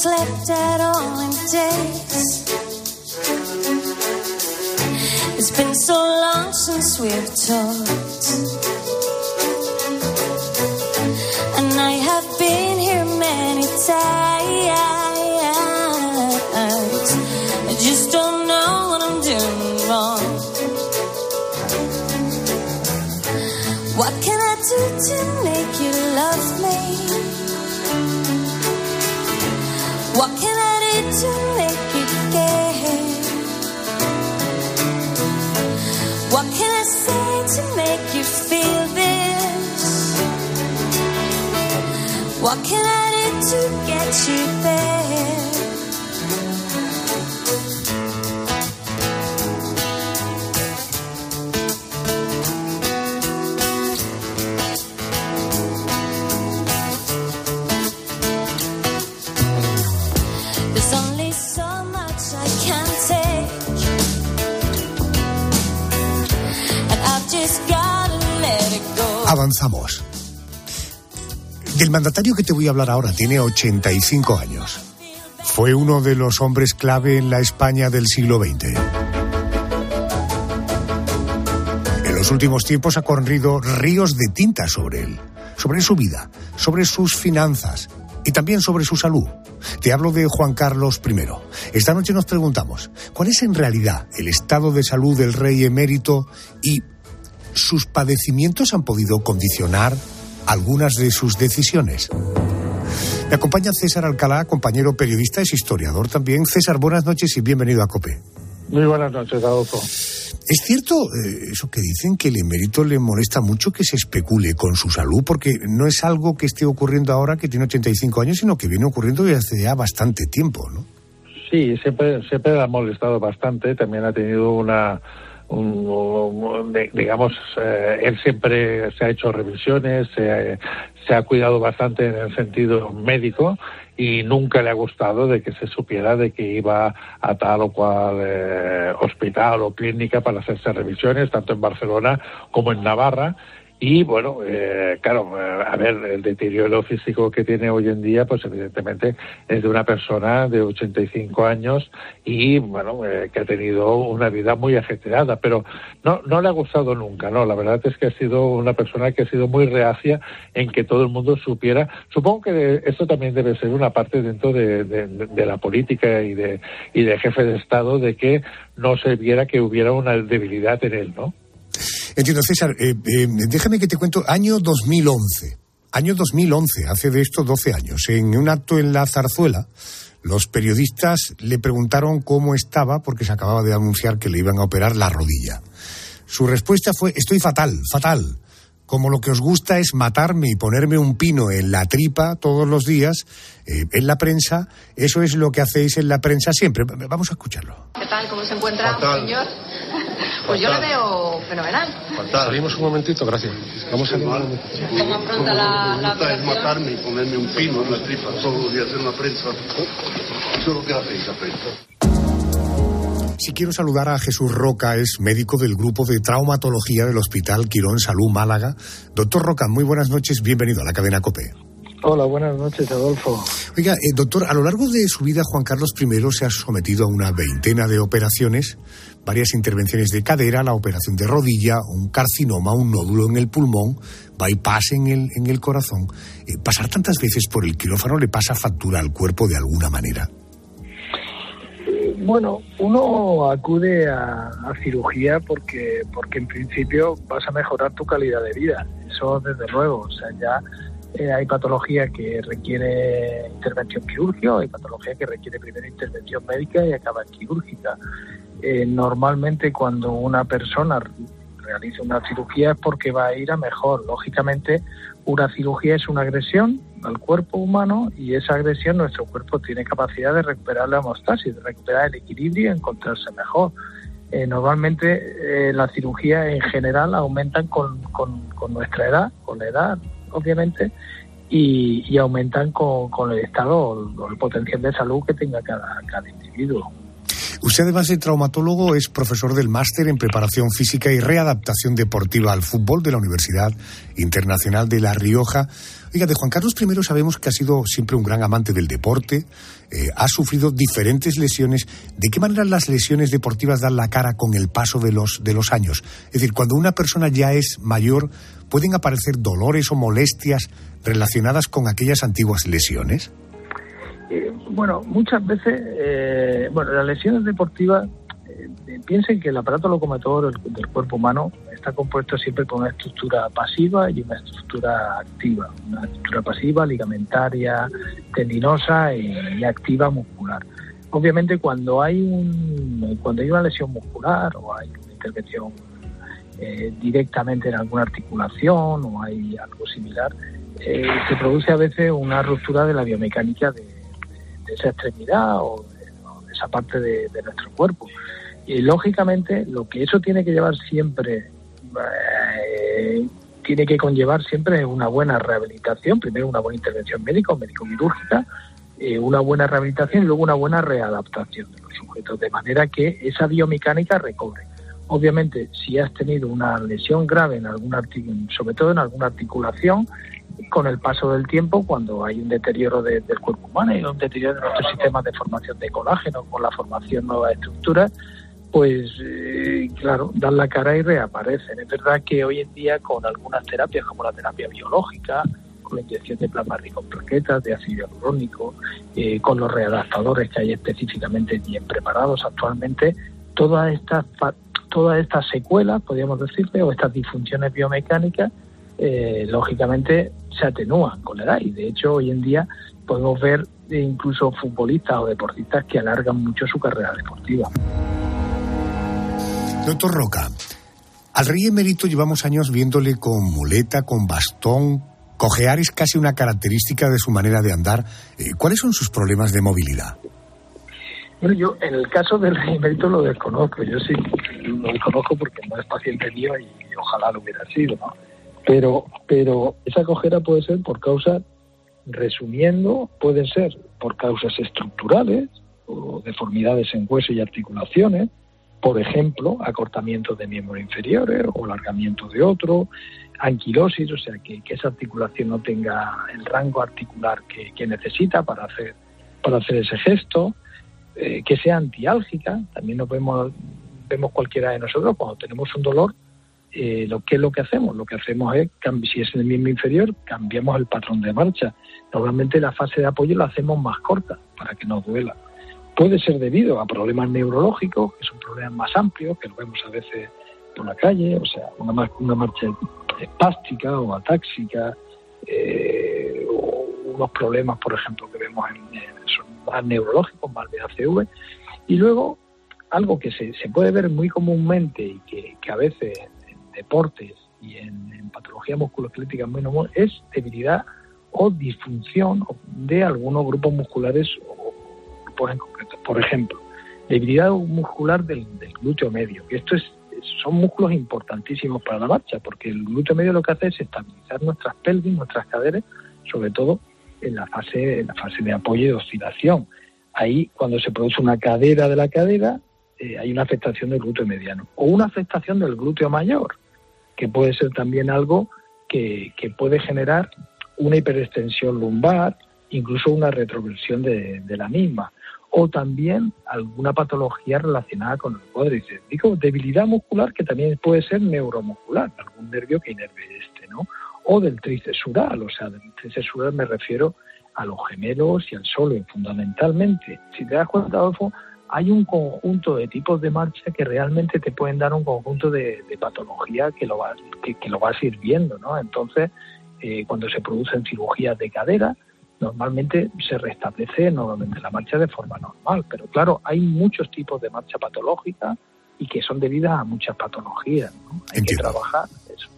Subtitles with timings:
[0.04, 2.44] slept at all in days.
[5.38, 7.93] It's been so long since we've talked.
[71.84, 74.80] Del mandatario que te voy a hablar ahora tiene 85 años.
[75.44, 78.80] Fue uno de los hombres clave en la España del siglo XX.
[82.06, 85.20] En los últimos tiempos ha corrido ríos de tinta sobre él,
[85.58, 87.90] sobre su vida, sobre sus finanzas
[88.24, 89.28] y también sobre su salud.
[89.82, 91.16] Te hablo de Juan Carlos I.
[91.74, 96.28] Esta noche nos preguntamos, ¿cuál es en realidad el estado de salud del rey emérito
[96.62, 96.82] y
[97.54, 99.98] sus padecimientos han podido condicionar
[100.48, 102.10] algunas de sus decisiones.
[103.30, 106.46] Me acompaña César Alcalá, compañero periodista, es historiador también.
[106.46, 108.20] César, buenas noches y bienvenido a COPE.
[108.70, 109.78] Muy buenas noches, Adolfo.
[109.78, 114.56] ¿Es cierto eh, eso que dicen que el emérito le molesta mucho que se especule
[114.56, 115.24] con su salud?
[115.26, 118.86] Porque no es algo que esté ocurriendo ahora que tiene 85 años, sino que viene
[118.86, 120.86] ocurriendo desde hace ya bastante tiempo, ¿no?
[121.50, 123.76] Sí, siempre, siempre ha molestado bastante.
[123.76, 125.00] También ha tenido una
[126.94, 130.58] digamos, eh, él siempre se ha hecho revisiones, se,
[131.14, 133.58] ha cuidado bastante en el sentido médico
[133.98, 137.72] y nunca le ha gustado de que se supiera de que iba a tal o
[137.72, 142.20] cual eh, hospital o clínica para hacerse revisiones, tanto en Barcelona
[142.52, 143.36] como en Navarra
[143.86, 148.24] y bueno, eh, claro, eh, a ver, el deterioro físico que tiene hoy en día,
[148.24, 149.18] pues evidentemente
[149.50, 151.92] es de una persona de 85 años
[152.24, 155.66] y bueno, eh, que ha tenido una vida muy ajetreada, pero
[156.02, 157.46] no, no le ha gustado nunca, ¿no?
[157.46, 160.22] La verdad es que ha sido una persona que ha sido muy reacia
[160.54, 161.90] en que todo el mundo supiera.
[162.08, 166.62] Supongo que esto también debe ser una parte dentro de, de la política y de,
[166.94, 168.44] y de jefe de Estado de que
[168.78, 171.34] no se viera que hubiera una debilidad en él, ¿no?
[172.16, 172.76] Entiendo, César.
[172.80, 175.58] Eh, eh, déjame que te cuento, año 2011.
[175.92, 178.06] Año 2011, hace de esto 12 años.
[178.10, 179.68] En un acto en la zarzuela,
[180.24, 184.64] los periodistas le preguntaron cómo estaba porque se acababa de anunciar que le iban a
[184.64, 185.62] operar la rodilla.
[186.26, 188.40] Su respuesta fue, estoy fatal, fatal.
[188.86, 192.68] Como lo que os gusta es matarme y ponerme un pino en la tripa todos
[192.68, 193.26] los días,
[193.66, 196.86] eh, en la prensa, eso es lo que hacéis en la prensa siempre.
[197.08, 197.90] Vamos a escucharlo.
[197.94, 198.28] ¿Qué tal?
[198.30, 199.48] ¿Cómo se encuentra, señor?
[200.48, 201.88] Pues yo le veo fenomenal.
[202.32, 203.54] Salimos un momentito, gracias.
[203.92, 206.40] Vamos a ¿Cómo afronta la, la operación?
[206.40, 209.50] es matarme y ponerme un pino en la tripa todos los días en la prensa.
[209.50, 211.70] Eso es lo que hacéis, la prensa.
[213.40, 218.00] Si quiero saludar a Jesús Roca, es médico del grupo de traumatología del Hospital Quirón
[218.00, 218.76] Salud Málaga.
[219.16, 221.73] Doctor Roca, muy buenas noches, bienvenido a la cadena COPE.
[222.06, 223.42] Hola, buenas noches, Adolfo.
[223.78, 227.06] Oiga, eh, doctor, a lo largo de su vida Juan Carlos I se ha sometido
[227.06, 228.78] a una veintena de operaciones,
[229.26, 233.98] varias intervenciones de cadera, la operación de rodilla, un carcinoma, un nódulo en el pulmón,
[234.38, 236.08] bypass en el, en el corazón.
[236.46, 240.30] Eh, pasar tantas veces por el quirófano le pasa factura al cuerpo de alguna manera.
[242.18, 248.44] Bueno, uno acude a, a, cirugía porque, porque en principio vas a mejorar tu calidad
[248.44, 248.86] de vida.
[249.10, 250.02] Eso desde luego.
[250.02, 250.62] O sea, ya
[251.14, 256.94] eh, hay patología que requiere intervención quirúrgica, hay patología que requiere primera intervención médica y
[256.94, 257.98] acaba en quirúrgica.
[258.62, 261.00] Eh, normalmente cuando una persona
[261.64, 264.06] realiza una cirugía es porque va a ir a mejor.
[264.06, 264.82] Lógicamente,
[265.26, 270.34] una cirugía es una agresión al cuerpo humano y esa agresión nuestro cuerpo tiene capacidad
[270.34, 273.72] de recuperar la homeostasis, de recuperar el equilibrio y encontrarse mejor.
[274.32, 279.98] Eh, normalmente eh, las cirugías en general aumentan con, con, nuestra edad, con la edad
[280.34, 280.92] obviamente,
[281.50, 286.28] y, aumentan con, con, el estado o el potencial de salud que tenga cada, cada
[286.30, 286.92] individuo.
[287.64, 292.62] Usted, además de traumatólogo, es profesor del máster en preparación física y readaptación deportiva al
[292.62, 293.72] fútbol de la Universidad
[294.18, 295.70] Internacional de La Rioja.
[296.14, 299.46] Oiga, de Juan Carlos I sabemos que ha sido siempre un gran amante del deporte,
[299.92, 301.88] eh, ha sufrido diferentes lesiones.
[302.18, 305.54] ¿De qué manera las lesiones deportivas dan la cara con el paso de los, de
[305.54, 306.04] los años?
[306.28, 308.30] Es decir, cuando una persona ya es mayor,
[308.74, 310.68] ¿pueden aparecer dolores o molestias
[311.06, 313.32] relacionadas con aquellas antiguas lesiones?
[314.32, 318.10] Eh, bueno, muchas veces, eh, bueno, las lesiones deportivas,
[318.50, 323.48] eh, piensen que el aparato locomotor del cuerpo humano está compuesto siempre por una estructura
[323.52, 325.70] pasiva y una estructura activa.
[325.90, 327.88] Una estructura pasiva, ligamentaria,
[328.34, 330.66] tendinosa y, activa muscular.
[331.12, 335.72] Obviamente, cuando hay un, cuando hay una lesión muscular o hay una intervención
[336.60, 340.34] eh, directamente en alguna articulación o hay algo similar,
[340.80, 343.84] eh, se produce a veces una ruptura de la biomecánica de,
[344.68, 348.08] esa extremidad o de, esa parte de, de, nuestro cuerpo.
[348.66, 351.52] Y lógicamente lo que eso tiene que llevar siempre,
[352.98, 353.28] eh,
[353.64, 358.46] tiene que conllevar siempre una buena rehabilitación, primero una buena intervención médica o médico-quirúrgica,
[359.00, 363.20] eh, una buena rehabilitación y luego una buena readaptación de los sujetos, de manera que
[363.22, 364.64] esa biomecánica recobre.
[365.08, 368.02] Obviamente, si has tenido una lesión grave en alguna
[368.58, 370.08] sobre todo en alguna articulación,
[370.70, 374.18] con el paso del tiempo, cuando hay un deterioro de, del cuerpo humano y un
[374.18, 378.12] deterioro de nuestros sistemas de formación de colágeno, con la formación de nuevas estructuras,
[378.72, 381.80] pues eh, claro, dan la cara y reaparecen.
[381.80, 385.44] Es verdad que hoy en día con algunas terapias como la terapia biológica,
[385.84, 388.74] con la inyección de plasma rico en plaquetas, de ácido hialurónico,
[389.16, 393.16] eh, con los readaptadores que hay específicamente bien preparados actualmente,
[393.54, 394.26] todas estas
[394.94, 398.52] todas estas secuelas, podríamos decirle, o estas disfunciones biomecánicas,
[399.00, 402.68] eh, lógicamente se atenúan con la edad y de hecho hoy en día
[403.08, 407.70] podemos ver incluso futbolistas o deportistas que alargan mucho su carrera deportiva.
[409.86, 410.48] Doctor Roca,
[411.34, 415.04] al rey emérito llevamos años viéndole con muleta, con bastón.
[415.38, 418.06] Cojear es casi una característica de su manera de andar.
[418.38, 420.18] Eh, ¿Cuáles son sus problemas de movilidad?
[421.44, 423.84] Bueno, yo en el caso del emérito lo desconozco.
[423.84, 424.14] Yo sí
[424.64, 427.98] lo desconozco porque no es paciente mío y ojalá lo hubiera sido.
[428.66, 431.42] Pero, pero esa cojera puede ser por causas,
[432.06, 435.50] resumiendo, pueden ser por causas estructurales
[435.86, 438.30] o deformidades en hueso y articulaciones,
[438.82, 442.88] por ejemplo, acortamiento de miembros inferiores o alargamiento de otro,
[443.40, 448.44] anquilosis, o sea, que, que esa articulación no tenga el rango articular que, que necesita
[448.44, 448.96] para hacer,
[449.42, 450.56] para hacer ese gesto,
[451.16, 453.52] eh, que sea antiálgica, también nos vemos,
[454.08, 456.16] vemos cualquiera de nosotros cuando tenemos un dolor,
[456.72, 458.70] eh, lo que es lo que hacemos, lo que hacemos es,
[459.12, 461.74] si es en el miembro inferior, cambiamos el patrón de marcha.
[462.12, 465.36] Normalmente la fase de apoyo la hacemos más corta para que no duela.
[465.96, 469.90] Puede ser debido a problemas neurológicos, que son problemas más amplios, que lo vemos a
[469.92, 470.30] veces
[470.76, 472.68] por la calle, o sea, una, una marcha
[473.22, 474.98] espástica o atáxica,
[475.46, 479.23] eh, o unos problemas, por ejemplo, que vemos en, en
[479.66, 481.28] más neurológicos, más de
[481.88, 482.38] y luego
[482.90, 486.14] algo que se, puede ver muy comúnmente y que, a veces
[486.76, 490.86] deportes y en, en patología musculoesquelética muy normal es debilidad
[491.32, 494.74] o disfunción de algunos grupos musculares o
[495.26, 495.98] grupos en concreto.
[496.06, 496.60] Por ejemplo,
[497.10, 499.84] debilidad muscular del, del glúteo medio, que esto es
[500.44, 504.42] son músculos importantísimos para la marcha, porque el glúteo medio lo que hace es estabilizar
[504.42, 505.84] nuestras pelvis, nuestras caderas,
[506.32, 506.80] sobre todo
[507.24, 509.68] en la fase, en la fase de apoyo y de oscilación.
[510.14, 512.60] Ahí, cuando se produce una cadera de la cadera,
[513.00, 516.56] eh, hay una afectación del glúteo mediano o una afectación del glúteo mayor,
[517.16, 518.50] que puede ser también algo
[518.88, 520.30] que, puede generar
[520.78, 522.38] una hiperextensión lumbar,
[522.70, 525.12] incluso una retroversión de, de, la misma,
[525.50, 529.08] o también alguna patología relacionada con el cuádriceps.
[529.10, 533.88] Digo, debilidad muscular que también puede ser neuromuscular, algún nervio que inerve este, ¿no?
[534.26, 537.16] O del tricesural, o sea, del tricesural me refiero
[537.56, 540.20] a los gemelos y al solo, fundamentalmente.
[540.38, 541.32] Si te das cuenta, Adolfo,
[541.70, 545.84] hay un conjunto de tipos de marcha que realmente te pueden dar un conjunto de,
[546.00, 548.78] patología que lo vas que, lo vas a ir viendo, ¿no?
[548.78, 549.32] Entonces,
[549.82, 551.96] eh, cuando se producen cirugías de cadera,
[552.40, 557.50] normalmente se restablece normalmente la marcha de forma normal, pero claro, hay muchos tipos de
[557.50, 558.56] marcha patológica
[559.00, 561.22] y que son debidas a muchas patologías, ¿no?
[561.34, 562.06] Hay que trabajar
[562.36, 562.50] eso,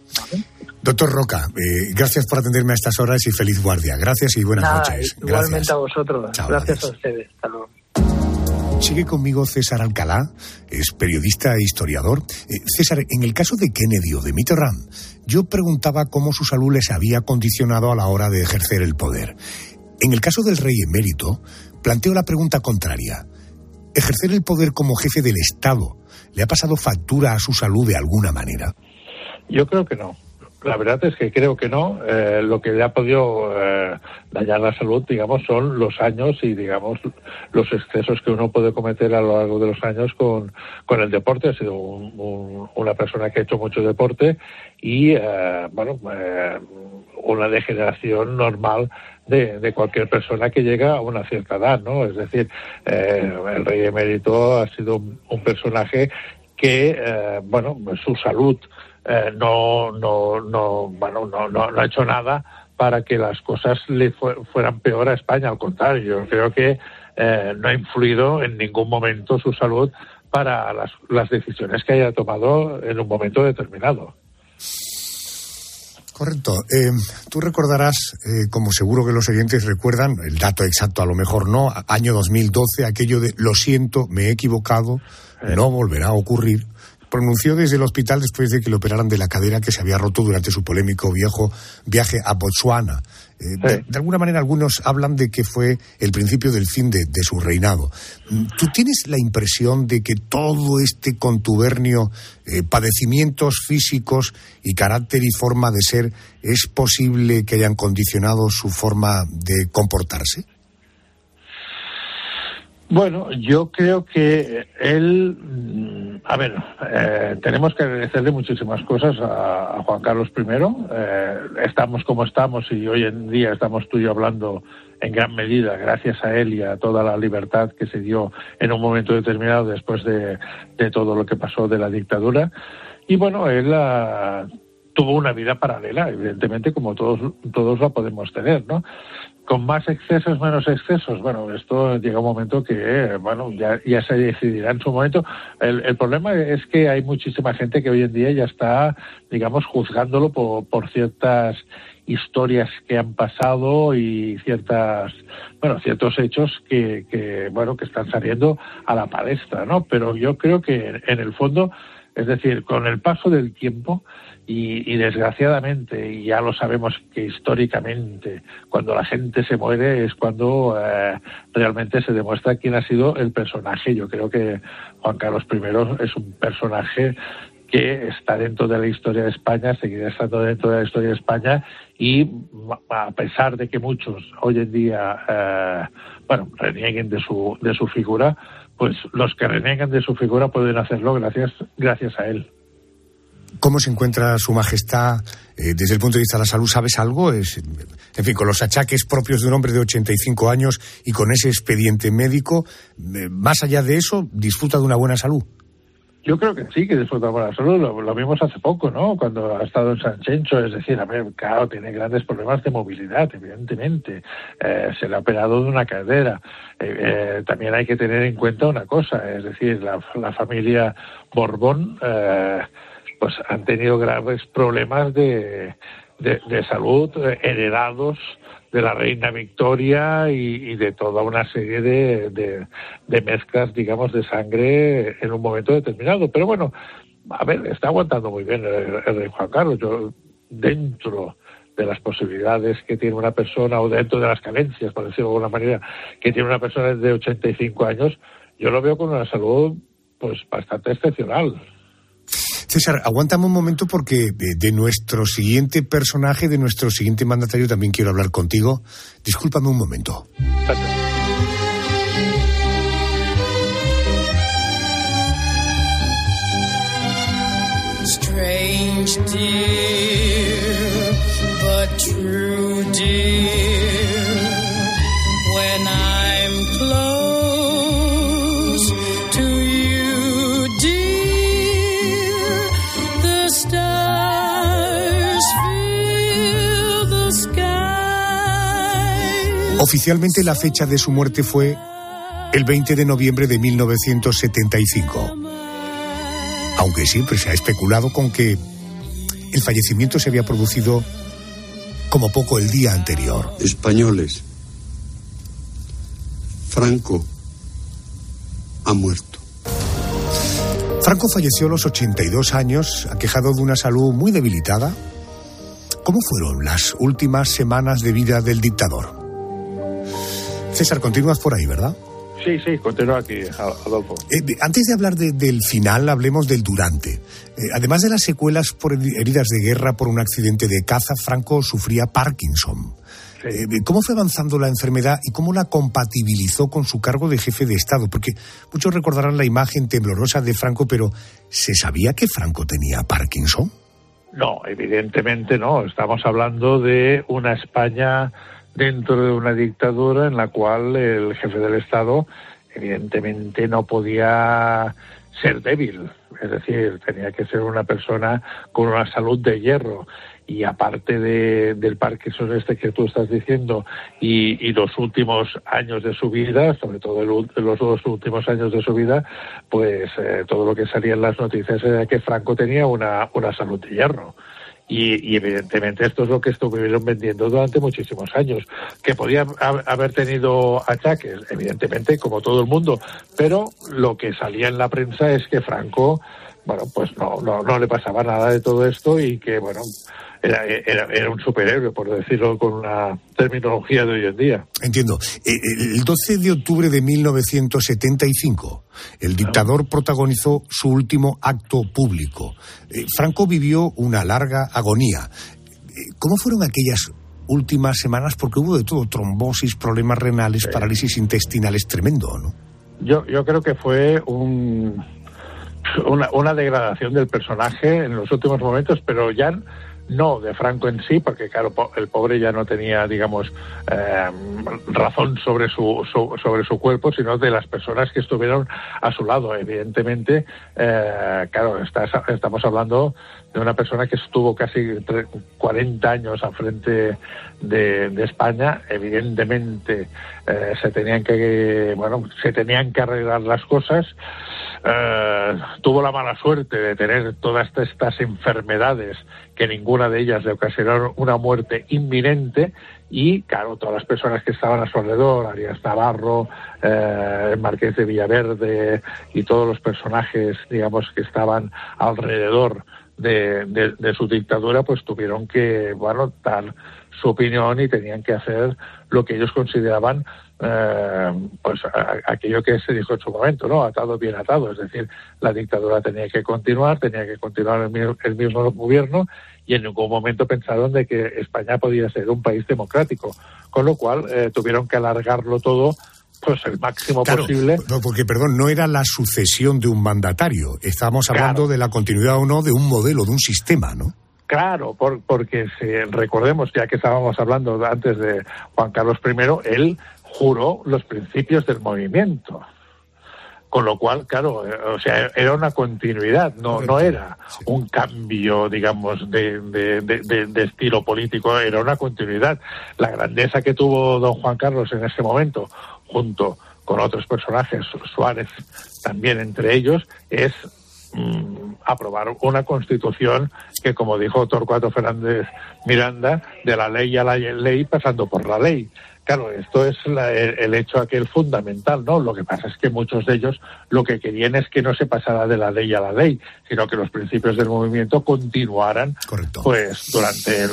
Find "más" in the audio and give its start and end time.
139.64-139.88, 203.30-203.62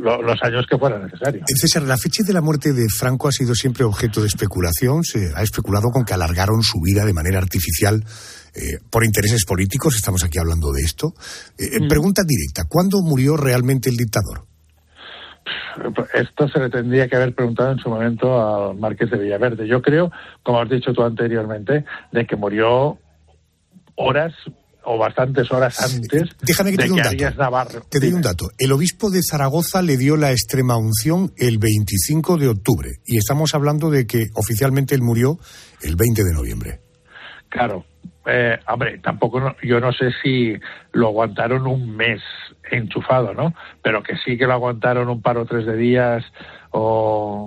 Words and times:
los 0.00 0.42
años 0.42 0.66
que 0.68 0.76
fuera 0.76 0.98
necesario. 0.98 1.42
Eh, 1.42 1.54
César, 1.54 1.84
la 1.84 1.96
fecha 1.96 2.24
de 2.24 2.32
la 2.32 2.40
muerte 2.40 2.72
de 2.72 2.88
Franco 2.88 3.28
ha 3.28 3.32
sido 3.32 3.54
siempre 3.54 3.84
objeto 3.84 4.20
de 4.20 4.26
especulación. 4.26 5.04
Se 5.04 5.30
ha 5.36 5.42
especulado 5.44 5.90
con 5.92 6.04
que 6.04 6.12
alargaron 6.12 6.62
su 6.62 6.80
vida 6.80 7.04
de 7.04 7.12
manera 7.12 7.38
artificial. 7.38 8.02
Eh, 8.56 8.78
por 8.90 9.04
intereses 9.04 9.44
políticos, 9.44 9.94
estamos 9.96 10.24
aquí 10.24 10.38
hablando 10.38 10.72
de 10.72 10.82
esto. 10.82 11.12
Eh, 11.58 11.80
mm. 11.80 11.88
Pregunta 11.88 12.22
directa, 12.26 12.64
¿cuándo 12.68 13.02
murió 13.02 13.36
realmente 13.36 13.90
el 13.90 13.96
dictador? 13.96 14.46
esto 16.14 16.48
se 16.48 16.58
le 16.58 16.70
tendría 16.70 17.06
que 17.06 17.16
haber 17.16 17.34
preguntado 17.34 17.70
en 17.70 17.78
su 17.78 17.88
momento 17.88 18.40
al 18.40 18.78
Marqués 18.78 19.10
de 19.10 19.18
Villaverde. 19.18 19.68
Yo 19.68 19.80
creo, 19.82 20.10
como 20.42 20.60
has 20.60 20.68
dicho 20.68 20.92
tú 20.92 21.02
anteriormente, 21.02 21.84
de 22.10 22.26
que 22.26 22.34
murió 22.34 22.98
horas 23.94 24.32
o 24.84 24.98
bastantes 24.98 25.50
horas 25.50 25.80
antes 25.82 26.30
Déjame 26.42 26.70
que 26.70 26.76
de 26.76 26.82
te 26.84 27.16
que 27.16 27.26
un 27.26 27.36
Navarro. 27.36 27.82
Te 27.90 28.00
doy 28.00 28.12
un 28.12 28.22
dato. 28.22 28.48
El 28.56 28.72
obispo 28.72 29.10
de 29.10 29.20
Zaragoza 29.22 29.82
le 29.82 29.96
dio 29.96 30.16
la 30.16 30.30
extrema 30.30 30.76
unción 30.76 31.32
el 31.36 31.58
25 31.58 32.38
de 32.38 32.48
octubre 32.48 32.90
y 33.04 33.18
estamos 33.18 33.54
hablando 33.54 33.90
de 33.90 34.06
que 34.06 34.26
oficialmente 34.34 34.94
él 34.94 35.02
murió 35.02 35.38
el 35.82 35.96
20 35.96 36.24
de 36.24 36.32
noviembre. 36.32 36.80
Claro, 37.48 37.84
eh, 38.26 38.58
hombre, 38.68 38.98
tampoco 38.98 39.40
no- 39.40 39.56
yo 39.62 39.80
no 39.80 39.92
sé 39.92 40.10
si 40.22 40.58
lo 40.92 41.08
aguantaron 41.08 41.66
un 41.66 41.96
mes 41.96 42.22
enchufado, 42.70 43.34
¿no? 43.34 43.54
Pero 43.82 44.02
que 44.02 44.16
sí 44.16 44.36
que 44.36 44.46
lo 44.46 44.54
aguantaron 44.54 45.08
un 45.08 45.22
par 45.22 45.38
o 45.38 45.46
tres 45.46 45.66
de 45.66 45.76
días 45.76 46.24
o 46.78 47.42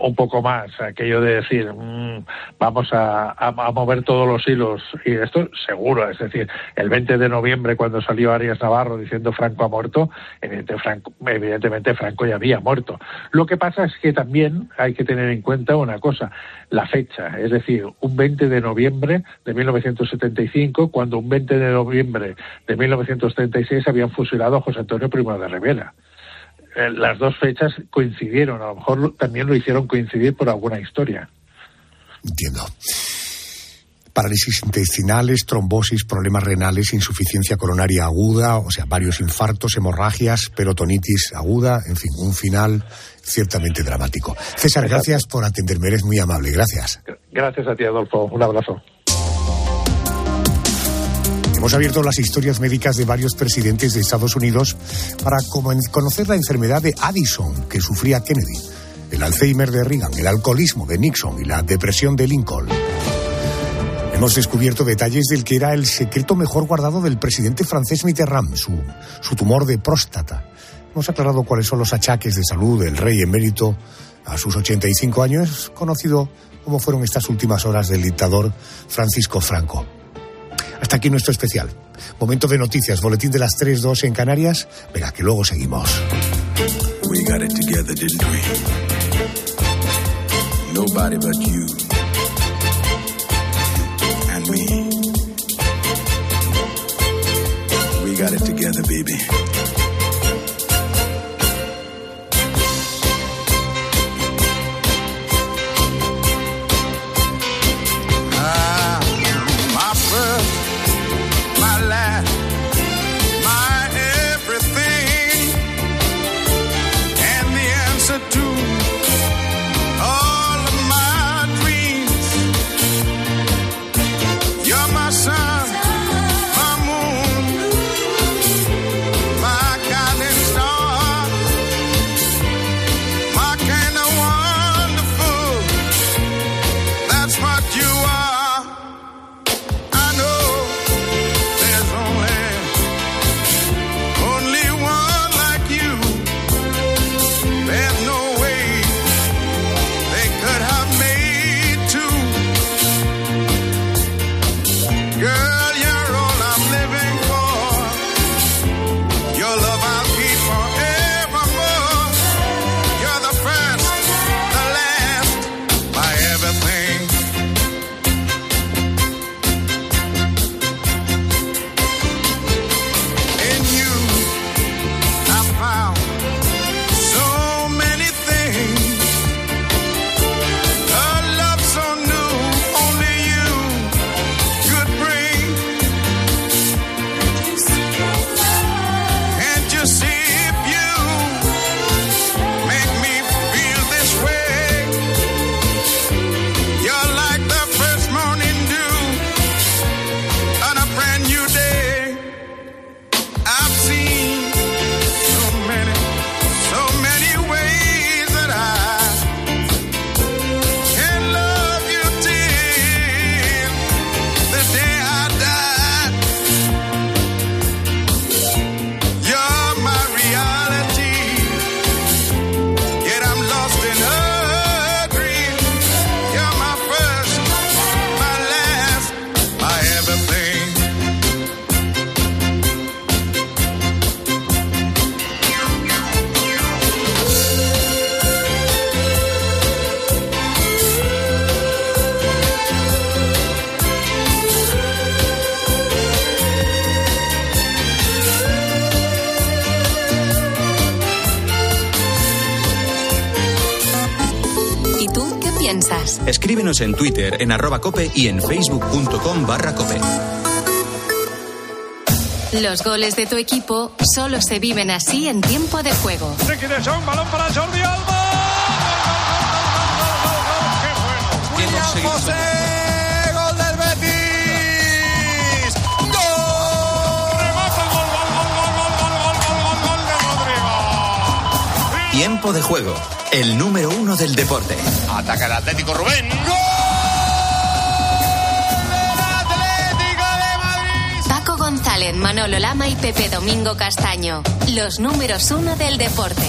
un, 0.00 0.14
poco 0.14 0.42
más, 0.42 0.78
aquello 0.80 1.20
de 1.20 1.36
decir, 1.36 1.72
mm, 1.72 2.24
vamos 2.58 2.88
a, 2.92 3.34
mover 3.74 4.02
todos 4.02 4.28
los 4.28 4.46
hilos. 4.46 4.82
Y 5.04 5.12
esto 5.12 5.48
seguro, 5.66 6.10
es 6.10 6.18
decir, 6.18 6.48
el 6.74 6.88
20 6.90 7.16
de 7.16 7.28
noviembre 7.28 7.76
cuando 7.76 8.02
salió 8.02 8.32
Arias 8.32 8.60
Navarro 8.60 8.98
diciendo 8.98 9.32
Franco 9.32 9.64
ha 9.64 9.68
muerto, 9.68 10.10
evidente- 10.42 10.76
Franco- 10.78 11.12
evidentemente 11.26 11.94
Franco 11.94 12.26
ya 12.26 12.34
había 12.34 12.60
muerto. 12.60 12.98
Lo 13.30 13.46
que 13.46 13.56
pasa 13.56 13.84
es 13.84 13.96
que 13.98 14.12
también 14.12 14.68
hay 14.76 14.92
que 14.94 15.04
tener 15.04 15.30
en 15.30 15.42
cuenta 15.42 15.76
una 15.76 15.98
cosa, 15.98 16.30
la 16.70 16.86
fecha, 16.86 17.38
es 17.38 17.50
decir, 17.50 17.84
un 18.00 18.16
20 18.16 18.48
de 18.48 18.60
noviembre 18.60 19.22
de 19.44 19.54
1975, 20.16 20.90
cuando 20.90 21.18
un 21.18 21.28
20 21.28 21.58
de 21.58 21.72
noviembre 21.72 22.36
de 22.66 22.76
1936 22.76 23.86
habían 23.88 24.10
fusilado 24.10 24.56
a 24.56 24.60
José 24.60 24.80
Antonio 24.80 25.08
Primo 25.08 25.36
de 25.38 25.48
Rivera. 25.48 25.94
Eh, 26.76 26.90
Las 26.90 27.18
dos 27.18 27.34
fechas 27.38 27.72
coincidieron, 27.90 28.60
a 28.60 28.66
lo 28.66 28.76
mejor 28.76 29.14
también 29.16 29.46
lo 29.46 29.54
hicieron 29.54 29.86
coincidir 29.86 30.34
por 30.34 30.48
alguna 30.48 30.78
historia. 30.78 31.28
Entiendo. 32.22 32.60
Parálisis 34.12 34.62
intestinales, 34.64 35.44
trombosis, 35.44 36.06
problemas 36.06 36.42
renales, 36.42 36.94
insuficiencia 36.94 37.58
coronaria 37.58 38.04
aguda, 38.04 38.56
o 38.56 38.70
sea, 38.70 38.86
varios 38.86 39.20
infartos, 39.20 39.76
hemorragias, 39.76 40.50
perotonitis 40.56 41.32
aguda, 41.34 41.80
en 41.86 41.96
fin, 41.96 42.10
un 42.18 42.32
final 42.32 42.82
ciertamente 43.22 43.82
dramático. 43.82 44.34
César, 44.56 44.88
gracias 44.88 45.26
por 45.26 45.44
atenderme, 45.44 45.88
eres 45.88 46.04
muy 46.04 46.18
amable, 46.18 46.50
gracias. 46.50 47.02
Gracias 47.30 47.66
a 47.68 47.76
ti, 47.76 47.84
Adolfo. 47.84 48.24
Un 48.24 48.42
abrazo. 48.42 48.82
Hemos 51.66 51.74
abierto 51.74 52.00
las 52.00 52.20
historias 52.20 52.60
médicas 52.60 52.96
de 52.96 53.04
varios 53.04 53.34
presidentes 53.34 53.92
de 53.92 54.00
Estados 54.00 54.36
Unidos 54.36 54.76
para 55.20 55.38
conocer 55.90 56.28
la 56.28 56.36
enfermedad 56.36 56.80
de 56.80 56.94
Addison 57.00 57.64
que 57.68 57.80
sufría 57.80 58.22
Kennedy, 58.22 58.56
el 59.10 59.20
Alzheimer 59.20 59.72
de 59.72 59.82
Reagan, 59.82 60.16
el 60.16 60.28
alcoholismo 60.28 60.86
de 60.86 60.96
Nixon 60.96 61.40
y 61.40 61.44
la 61.44 61.62
depresión 61.62 62.14
de 62.14 62.28
Lincoln. 62.28 62.68
Hemos 64.14 64.36
descubierto 64.36 64.84
detalles 64.84 65.24
del 65.28 65.42
que 65.42 65.56
era 65.56 65.74
el 65.74 65.86
secreto 65.86 66.36
mejor 66.36 66.68
guardado 66.68 67.00
del 67.00 67.18
presidente 67.18 67.64
francés 67.64 68.04
Mitterrand, 68.04 68.54
su, 68.54 68.80
su 69.20 69.34
tumor 69.34 69.66
de 69.66 69.78
próstata. 69.78 70.48
Hemos 70.92 71.08
aclarado 71.08 71.42
cuáles 71.42 71.66
son 71.66 71.80
los 71.80 71.92
achaques 71.92 72.36
de 72.36 72.44
salud 72.44 72.80
del 72.80 72.96
rey 72.96 73.22
emérito 73.22 73.76
a 74.24 74.38
sus 74.38 74.54
85 74.54 75.20
años, 75.20 75.72
conocido 75.74 76.28
como 76.64 76.78
fueron 76.78 77.02
estas 77.02 77.28
últimas 77.28 77.66
horas 77.66 77.88
del 77.88 78.02
dictador 78.02 78.52
Francisco 78.86 79.40
Franco. 79.40 79.84
Hasta 80.86 80.98
aquí 80.98 81.10
nuestro 81.10 81.32
especial. 81.32 81.68
Momento 82.20 82.46
de 82.46 82.58
noticias, 82.58 83.00
boletín 83.00 83.32
de 83.32 83.40
las 83.40 83.58
3.2 83.58 84.04
en 84.04 84.14
Canarias. 84.14 84.68
Venga, 84.94 85.10
que 85.10 85.24
luego 85.24 85.44
seguimos. 85.44 85.90
We 87.10 87.24
got 87.24 87.42
it 87.42 87.52
together, 87.52 87.92
didn't 87.92 88.22
we? 88.30 88.38
Nobody 90.74 91.16
but 91.16 91.34
you 91.40 91.66
and 94.30 94.48
me. 94.48 94.88
We 98.04 98.14
got 98.14 98.32
it 98.32 98.44
together, 98.44 98.82
baby. 98.82 99.55
En 256.66 256.94
Twitter, 256.94 257.40
en 257.40 257.52
arroba 257.52 257.80
cope 257.80 258.10
y 258.12 258.26
en 258.26 258.42
facebook.com 258.42 259.46
barra 259.46 259.72
cope. 259.72 260.00
Los 262.60 262.82
goles 262.82 263.14
de 263.14 263.26
tu 263.26 263.36
equipo 263.36 263.92
solo 264.14 264.42
se 264.42 264.58
viven 264.58 264.90
así 264.90 265.28
en 265.28 265.42
tiempo 265.42 265.84
de 265.84 265.94
juego. 265.94 266.34
Ricky 266.48 266.66
de 266.66 266.82
Jong, 266.82 267.06
balón 267.06 267.28
para 267.28 267.44
Jordi 267.54 267.80
Alba. 267.80 268.32
William 271.56 271.84
José, 272.02 272.34
gol 273.32 273.56
del 273.58 273.76
Betis. 273.76 274.16
Tiempo 282.10 282.52
de 282.52 282.62
juego, 282.62 282.94
el 283.30 283.56
número 283.56 283.88
uno 283.90 284.16
del 284.16 284.34
deporte. 284.34 284.76
Ataca 285.16 285.46
el 285.46 285.52
Atlético 285.52 285.94
Rubén. 285.94 286.28
¡Gol! 286.28 286.56
Atlético 289.40 290.24
de 290.36 290.58
Madrid! 290.62 291.28
Paco 291.28 291.56
González, 291.56 292.14
Manolo 292.14 292.58
Lama 292.58 292.86
y 292.86 292.94
Pepe 292.96 293.30
Domingo 293.30 293.76
Castaño. 293.78 294.42
Los 294.68 295.00
números 295.00 295.50
uno 295.52 295.74
del 295.76 295.96
deporte. 295.96 296.45